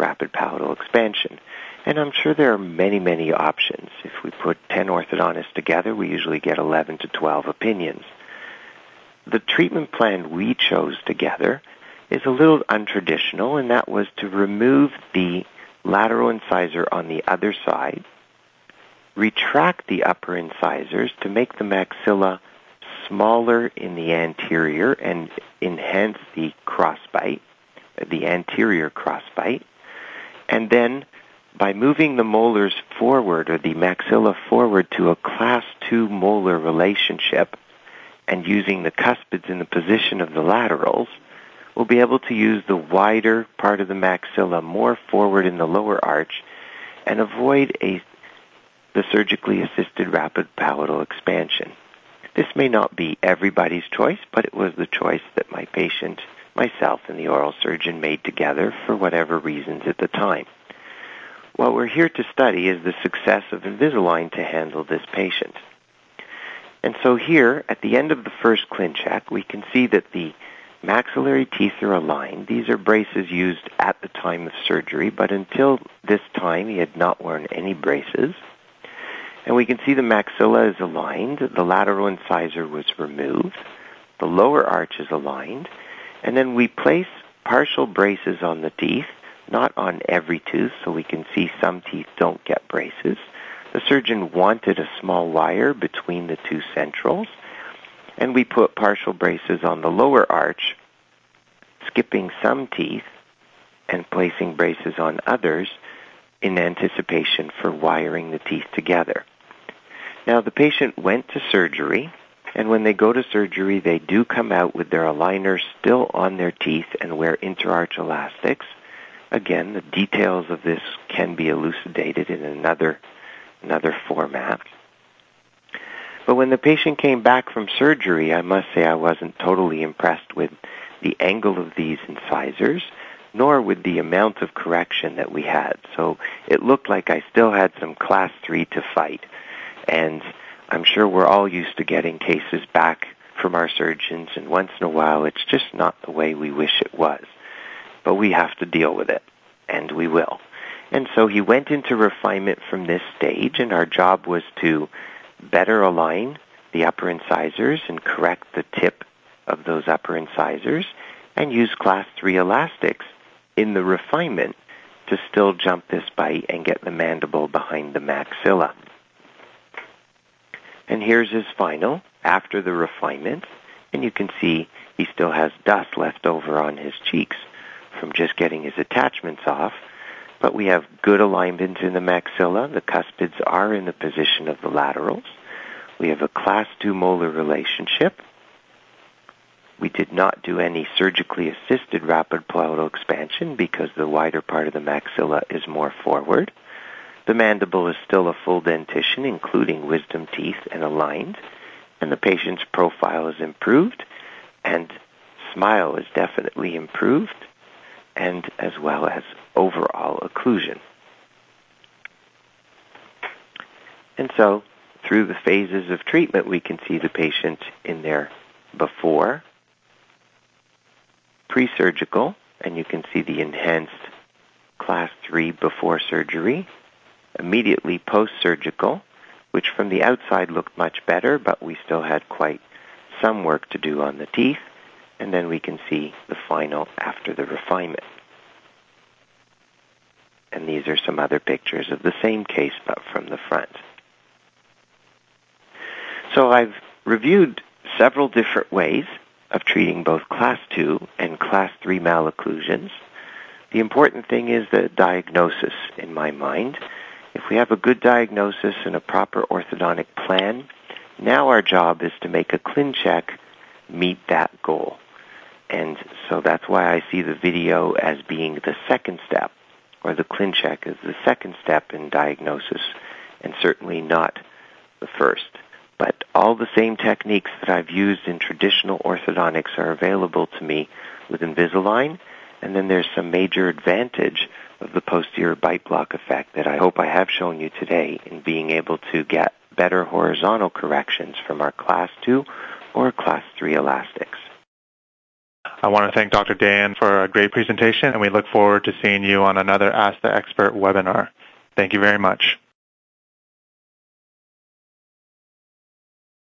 rapid 0.00 0.32
palatal 0.32 0.72
expansion. 0.72 1.38
And 1.86 1.98
I'm 1.98 2.12
sure 2.12 2.34
there 2.34 2.52
are 2.52 2.58
many, 2.58 2.98
many 2.98 3.32
options. 3.32 3.90
If 4.04 4.12
we 4.24 4.30
put 4.30 4.58
10 4.70 4.86
orthodontists 4.88 5.52
together, 5.54 5.94
we 5.94 6.08
usually 6.08 6.40
get 6.40 6.58
11 6.58 6.98
to 6.98 7.08
12 7.08 7.46
opinions. 7.46 8.02
The 9.26 9.38
treatment 9.38 9.92
plan 9.92 10.30
we 10.30 10.54
chose 10.54 10.96
together 11.06 11.62
is 12.10 12.22
a 12.24 12.30
little 12.30 12.60
untraditional, 12.60 13.60
and 13.60 13.70
that 13.70 13.88
was 13.88 14.06
to 14.16 14.28
remove 14.28 14.92
the 15.14 15.44
lateral 15.84 16.28
incisor 16.28 16.86
on 16.90 17.08
the 17.08 17.22
other 17.26 17.54
side, 17.64 18.04
retract 19.14 19.86
the 19.86 20.04
upper 20.04 20.36
incisors 20.36 21.12
to 21.22 21.28
make 21.28 21.56
the 21.56 21.64
maxilla 21.64 22.40
smaller 23.06 23.68
in 23.76 23.94
the 23.94 24.12
anterior 24.12 24.92
and 24.92 25.30
enhance 25.62 26.18
the 26.34 26.52
crossbite, 26.66 27.40
the 28.08 28.26
anterior 28.26 28.90
crossbite, 28.90 29.62
and 30.50 30.68
then 30.68 31.06
by 31.56 31.72
moving 31.72 32.16
the 32.16 32.24
molars 32.24 32.74
forward 32.98 33.48
or 33.48 33.58
the 33.58 33.74
maxilla 33.74 34.36
forward 34.48 34.90
to 34.90 35.10
a 35.10 35.16
class 35.16 35.64
2 35.88 36.08
molar 36.08 36.58
relationship 36.58 37.56
and 38.28 38.46
using 38.46 38.82
the 38.82 38.90
cuspids 38.90 39.48
in 39.48 39.58
the 39.58 39.64
position 39.64 40.20
of 40.20 40.32
the 40.32 40.42
laterals, 40.42 41.08
we'll 41.74 41.84
be 41.84 42.00
able 42.00 42.18
to 42.18 42.34
use 42.34 42.62
the 42.66 42.76
wider 42.76 43.46
part 43.58 43.80
of 43.80 43.88
the 43.88 43.94
maxilla 43.94 44.62
more 44.62 44.98
forward 45.10 45.46
in 45.46 45.58
the 45.58 45.66
lower 45.66 46.04
arch 46.04 46.42
and 47.06 47.20
avoid 47.20 47.76
a, 47.82 48.02
the 48.94 49.04
surgically 49.10 49.62
assisted 49.62 50.08
rapid 50.08 50.48
palatal 50.56 51.00
expansion. 51.00 51.72
This 52.34 52.46
may 52.54 52.68
not 52.68 52.94
be 52.94 53.18
everybody's 53.22 53.84
choice, 53.90 54.18
but 54.32 54.44
it 54.44 54.54
was 54.54 54.72
the 54.76 54.86
choice 54.86 55.22
that 55.34 55.50
my 55.50 55.64
patient, 55.66 56.20
myself, 56.54 57.00
and 57.08 57.18
the 57.18 57.28
oral 57.28 57.54
surgeon 57.62 58.00
made 58.00 58.24
together 58.24 58.74
for 58.86 58.96
whatever 58.96 59.38
reasons 59.38 59.82
at 59.86 59.98
the 59.98 60.08
time. 60.08 60.46
What 61.56 61.74
we're 61.74 61.86
here 61.86 62.08
to 62.08 62.24
study 62.32 62.68
is 62.68 62.82
the 62.82 62.94
success 63.02 63.44
of 63.52 63.62
Invisalign 63.62 64.32
to 64.32 64.42
handle 64.42 64.84
this 64.84 65.02
patient. 65.12 65.54
And 66.82 66.96
so 67.02 67.16
here, 67.16 67.64
at 67.68 67.82
the 67.82 67.96
end 67.96 68.12
of 68.12 68.24
the 68.24 68.32
first 68.42 68.68
ClinCheck, 68.70 69.30
we 69.30 69.42
can 69.42 69.64
see 69.72 69.86
that 69.88 70.12
the 70.12 70.32
maxillary 70.82 71.44
teeth 71.44 71.74
are 71.82 71.92
aligned. 71.92 72.46
These 72.46 72.68
are 72.68 72.78
braces 72.78 73.30
used 73.30 73.68
at 73.78 74.00
the 74.00 74.08
time 74.08 74.46
of 74.46 74.52
surgery, 74.64 75.10
but 75.10 75.30
until 75.30 75.78
this 76.06 76.22
time 76.34 76.68
he 76.68 76.78
had 76.78 76.96
not 76.96 77.22
worn 77.22 77.46
any 77.52 77.74
braces. 77.74 78.34
And 79.44 79.54
we 79.56 79.66
can 79.66 79.78
see 79.84 79.94
the 79.94 80.02
maxilla 80.02 80.70
is 80.70 80.80
aligned, 80.80 81.38
the 81.38 81.64
lateral 81.64 82.06
incisor 82.06 82.66
was 82.66 82.86
removed, 82.98 83.56
the 84.18 84.26
lower 84.26 84.66
arch 84.66 84.94
is 84.98 85.08
aligned, 85.10 85.68
and 86.22 86.36
then 86.36 86.54
we 86.54 86.68
place 86.68 87.06
partial 87.44 87.86
braces 87.86 88.42
on 88.42 88.62
the 88.62 88.70
teeth, 88.70 89.06
not 89.50 89.72
on 89.76 90.00
every 90.08 90.40
tooth, 90.40 90.72
so 90.84 90.90
we 90.90 91.02
can 91.02 91.24
see 91.34 91.50
some 91.60 91.80
teeth 91.80 92.06
don't 92.18 92.42
get 92.44 92.68
braces. 92.68 93.18
The 93.72 93.80
surgeon 93.88 94.32
wanted 94.32 94.78
a 94.78 94.88
small 95.00 95.30
wire 95.30 95.74
between 95.74 96.26
the 96.26 96.38
two 96.48 96.60
centrals, 96.74 97.28
and 98.18 98.34
we 98.34 98.44
put 98.44 98.74
partial 98.74 99.12
braces 99.12 99.60
on 99.62 99.80
the 99.80 99.90
lower 99.90 100.30
arch, 100.30 100.76
skipping 101.86 102.30
some 102.42 102.66
teeth 102.66 103.04
and 103.88 104.08
placing 104.10 104.56
braces 104.56 104.94
on 104.98 105.20
others 105.26 105.68
in 106.42 106.58
anticipation 106.58 107.50
for 107.60 107.70
wiring 107.70 108.30
the 108.30 108.38
teeth 108.38 108.66
together. 108.74 109.24
Now, 110.26 110.40
the 110.40 110.50
patient 110.50 110.98
went 110.98 111.28
to 111.28 111.42
surgery, 111.50 112.12
and 112.54 112.68
when 112.68 112.84
they 112.84 112.92
go 112.92 113.12
to 113.12 113.24
surgery, 113.32 113.80
they 113.80 113.98
do 113.98 114.24
come 114.24 114.52
out 114.52 114.74
with 114.74 114.90
their 114.90 115.04
aligners 115.04 115.60
still 115.78 116.10
on 116.12 116.36
their 116.36 116.52
teeth 116.52 116.86
and 117.00 117.16
wear 117.16 117.36
interarch 117.36 117.98
elastics. 117.98 118.66
Again, 119.30 119.74
the 119.74 119.80
details 119.80 120.46
of 120.50 120.62
this 120.62 120.82
can 121.08 121.36
be 121.36 121.48
elucidated 121.48 122.30
in 122.30 122.42
another, 122.42 122.98
another 123.62 123.96
format. 124.08 124.60
But 126.26 126.34
when 126.34 126.50
the 126.50 126.58
patient 126.58 126.98
came 126.98 127.22
back 127.22 127.50
from 127.50 127.68
surgery, 127.78 128.34
I 128.34 128.42
must 128.42 128.68
say 128.74 128.84
I 128.84 128.94
wasn't 128.94 129.38
totally 129.38 129.82
impressed 129.82 130.34
with 130.34 130.50
the 131.02 131.16
angle 131.20 131.58
of 131.58 131.72
these 131.76 131.98
incisors, 132.08 132.82
nor 133.32 133.62
with 133.62 133.82
the 133.84 133.98
amount 133.98 134.42
of 134.42 134.54
correction 134.54 135.16
that 135.16 135.32
we 135.32 135.42
had. 135.42 135.78
So 135.96 136.18
it 136.48 136.62
looked 136.62 136.88
like 136.88 137.10
I 137.10 137.22
still 137.30 137.52
had 137.52 137.72
some 137.78 137.94
class 137.94 138.32
3 138.42 138.64
to 138.66 138.84
fight. 138.94 139.24
And 139.88 140.22
I'm 140.70 140.84
sure 140.84 141.06
we're 141.06 141.26
all 141.26 141.48
used 141.48 141.76
to 141.78 141.84
getting 141.84 142.18
cases 142.18 142.64
back 142.72 143.08
from 143.40 143.54
our 143.54 143.68
surgeons, 143.68 144.28
and 144.36 144.48
once 144.48 144.70
in 144.80 144.86
a 144.86 144.90
while 144.90 145.24
it's 145.24 145.44
just 145.48 145.74
not 145.74 146.00
the 146.02 146.12
way 146.12 146.34
we 146.34 146.50
wish 146.50 146.80
it 146.80 146.96
was. 146.96 147.24
But 148.04 148.14
we 148.14 148.32
have 148.32 148.54
to 148.58 148.66
deal 148.66 148.94
with 148.94 149.10
it, 149.10 149.22
and 149.68 149.90
we 149.90 150.06
will. 150.06 150.40
And 150.92 151.08
so 151.14 151.26
he 151.26 151.40
went 151.40 151.68
into 151.68 151.96
refinement 151.96 152.60
from 152.68 152.86
this 152.86 153.02
stage, 153.16 153.58
and 153.58 153.72
our 153.72 153.86
job 153.86 154.26
was 154.26 154.42
to 154.60 154.88
better 155.42 155.82
align 155.82 156.38
the 156.72 156.84
upper 156.84 157.10
incisors 157.10 157.80
and 157.88 158.02
correct 158.02 158.54
the 158.54 158.64
tip 158.78 159.04
of 159.46 159.64
those 159.64 159.88
upper 159.88 160.16
incisors 160.16 160.86
and 161.34 161.52
use 161.52 161.74
class 161.74 162.06
3 162.16 162.36
elastics 162.36 163.06
in 163.56 163.74
the 163.74 163.82
refinement 163.82 164.56
to 165.08 165.18
still 165.30 165.52
jump 165.52 165.88
this 165.88 166.04
bite 166.14 166.46
and 166.48 166.64
get 166.64 166.80
the 166.82 166.90
mandible 166.90 167.48
behind 167.48 167.94
the 167.94 168.00
maxilla. 168.00 168.72
And 170.90 171.00
here's 171.00 171.30
his 171.30 171.44
final 171.56 172.02
after 172.24 172.60
the 172.60 172.72
refinement, 172.72 173.44
and 173.92 174.02
you 174.02 174.10
can 174.10 174.28
see 174.40 174.68
he 174.96 175.06
still 175.14 175.30
has 175.30 175.52
dust 175.64 175.96
left 175.96 176.26
over 176.26 176.58
on 176.58 176.76
his 176.76 176.94
cheeks 177.10 177.36
from 178.00 178.12
just 178.12 178.36
getting 178.36 178.64
his 178.64 178.76
attachments 178.76 179.42
off, 179.46 179.72
but 180.40 180.52
we 180.52 180.66
have 180.66 180.84
good 181.00 181.20
alignment 181.20 181.78
in 181.78 181.92
the 181.92 182.00
maxilla. 182.00 182.70
The 182.72 182.80
cuspids 182.80 183.40
are 183.46 183.72
in 183.72 183.84
the 183.84 183.92
position 183.92 184.48
of 184.48 184.60
the 184.62 184.68
laterals. 184.68 185.22
We 186.00 186.08
have 186.08 186.22
a 186.22 186.28
class 186.28 186.66
2 186.80 186.92
molar 186.92 187.30
relationship. 187.30 188.20
We 189.78 189.90
did 189.90 190.12
not 190.12 190.42
do 190.42 190.58
any 190.58 190.88
surgically 190.98 191.50
assisted 191.50 192.02
rapid 192.02 192.48
palatal 192.48 192.88
expansion 192.88 193.54
because 193.54 193.90
the 193.96 194.08
wider 194.08 194.42
part 194.42 194.66
of 194.66 194.72
the 194.72 194.80
maxilla 194.80 195.42
is 195.50 195.68
more 195.68 195.94
forward. 196.02 196.50
The 197.30 197.34
mandible 197.34 197.86
is 197.86 197.94
still 198.04 198.26
a 198.26 198.34
full 198.44 198.60
dentition, 198.60 199.24
including 199.24 199.86
wisdom 199.86 200.26
teeth 200.26 200.66
and 200.72 200.82
aligned, 200.82 201.38
and 202.00 202.10
the 202.10 202.16
patient's 202.16 202.64
profile 202.72 203.28
is 203.28 203.38
improved, 203.38 204.04
and 204.64 204.92
smile 205.54 205.94
is 205.94 206.06
definitely 206.12 206.74
improved, 206.74 207.46
and 208.16 208.50
as 208.58 208.76
well 208.80 209.06
as 209.06 209.22
overall 209.54 210.18
occlusion. 210.18 210.80
And 214.18 214.32
so, 214.36 214.64
through 215.04 215.26
the 215.26 215.38
phases 215.44 215.88
of 215.88 216.00
treatment, 216.00 216.48
we 216.48 216.58
can 216.58 216.80
see 216.88 216.98
the 216.98 217.08
patient 217.08 217.60
in 217.84 218.02
their 218.02 218.28
before, 218.76 219.44
pre-surgical, 221.48 222.34
and 222.60 222.76
you 222.76 222.82
can 222.82 223.04
see 223.12 223.22
the 223.22 223.40
enhanced 223.40 223.92
class 224.78 225.12
3 225.28 225.52
before 225.52 226.00
surgery, 226.00 226.66
immediately 227.38 227.98
post-surgical, 227.98 229.02
which 229.50 229.70
from 229.70 229.88
the 229.88 230.02
outside 230.02 230.50
looked 230.50 230.76
much 230.78 231.04
better, 231.06 231.38
but 231.38 231.62
we 231.62 231.76
still 231.84 232.02
had 232.02 232.28
quite 232.28 232.60
some 233.20 233.44
work 233.44 233.68
to 233.70 233.78
do 233.78 234.02
on 234.02 234.18
the 234.18 234.26
teeth, 234.26 234.58
and 235.18 235.32
then 235.32 235.48
we 235.48 235.60
can 235.60 235.78
see 235.88 236.14
the 236.28 236.36
final 236.48 236.88
after 236.98 237.34
the 237.34 237.44
refinement. 237.44 238.04
And 240.52 240.68
these 240.68 240.88
are 240.88 240.96
some 240.96 241.18
other 241.18 241.38
pictures 241.38 241.90
of 241.90 242.02
the 242.02 242.14
same 242.22 242.44
case, 242.44 242.72
but 242.86 243.02
from 243.12 243.26
the 243.26 243.38
front. 243.48 243.70
So 246.34 246.50
I've 246.50 246.74
reviewed 247.04 247.62
several 247.98 248.28
different 248.28 248.70
ways 248.72 249.04
of 249.50 249.64
treating 249.64 250.04
both 250.04 250.28
class 250.28 250.58
2 250.70 251.06
and 251.18 251.38
class 251.38 251.72
3 251.82 251.98
malocclusions. 251.98 252.90
The 253.72 253.80
important 253.80 254.28
thing 254.28 254.48
is 254.48 254.66
the 254.70 254.88
diagnosis 254.88 255.74
in 255.96 256.14
my 256.14 256.30
mind. 256.30 256.78
If 257.42 257.48
we 257.48 257.56
have 257.56 257.70
a 257.70 257.76
good 257.76 258.00
diagnosis 258.00 258.74
and 258.84 258.94
a 258.94 259.00
proper 259.00 259.44
orthodontic 259.44 260.08
plan, 260.26 260.68
now 261.18 261.48
our 261.48 261.62
job 261.62 262.02
is 262.02 262.12
to 262.20 262.28
make 262.28 262.52
a 262.52 262.58
ClinCheck 262.58 263.30
meet 263.88 264.18
that 264.28 264.60
goal. 264.60 264.98
And 265.70 265.96
so 266.28 266.42
that's 266.42 266.68
why 266.68 266.92
I 266.92 267.02
see 267.10 267.22
the 267.22 267.34
video 267.34 267.92
as 267.92 268.20
being 268.28 268.56
the 268.56 268.76
second 268.88 269.20
step 269.26 269.52
or 270.04 270.14
the 270.14 270.22
ClinCheck 270.22 270.86
as 270.86 270.96
the 271.02 271.14
second 271.24 271.54
step 271.62 271.94
in 271.94 272.10
diagnosis, 272.10 272.82
and 273.40 273.54
certainly 273.62 274.02
not 274.02 274.38
the 275.00 275.08
first. 275.18 275.48
But 275.96 276.24
all 276.34 276.56
the 276.56 276.68
same 276.76 276.98
techniques 276.98 277.50
that 277.60 277.70
I've 277.70 277.90
used 277.90 278.28
in 278.28 278.38
traditional 278.38 278.98
orthodontics 278.98 279.78
are 279.78 279.92
available 279.92 280.46
to 280.58 280.62
me 280.62 280.90
with 281.30 281.40
Invisalign, 281.40 282.18
and 282.60 282.76
then 282.76 282.88
there's 282.88 283.08
some 283.14 283.30
major 283.30 283.70
advantage 283.70 284.46
of 284.80 284.92
the 284.92 285.00
posterior 285.00 285.56
bite 285.56 285.84
block 285.84 286.14
effect 286.14 286.54
that 286.54 286.66
I 286.66 286.76
hope 286.76 286.98
I 286.98 287.06
have 287.06 287.28
shown 287.30 287.60
you 287.60 287.70
today 287.70 288.20
in 288.26 288.40
being 288.40 288.70
able 288.70 288.98
to 289.12 289.24
get 289.24 289.54
better 289.76 290.04
horizontal 290.04 290.70
corrections 290.70 291.36
from 291.46 291.60
our 291.60 291.72
class 291.72 292.10
2 292.22 292.44
or 292.94 293.12
class 293.12 293.44
3 293.58 293.74
elastics. 293.74 294.38
I 295.82 295.88
want 295.88 296.12
to 296.12 296.18
thank 296.18 296.32
Dr. 296.32 296.54
Dan 296.54 296.94
for 296.98 297.24
a 297.24 297.28
great 297.28 297.52
presentation, 297.52 298.12
and 298.12 298.20
we 298.20 298.28
look 298.28 298.46
forward 298.48 298.84
to 298.84 298.92
seeing 299.02 299.22
you 299.22 299.42
on 299.42 299.58
another 299.58 299.90
Ask 299.92 300.20
the 300.22 300.34
Expert 300.34 300.74
webinar. 300.74 301.28
Thank 301.76 301.92
you 301.92 302.00
very 302.00 302.18
much. 302.18 302.58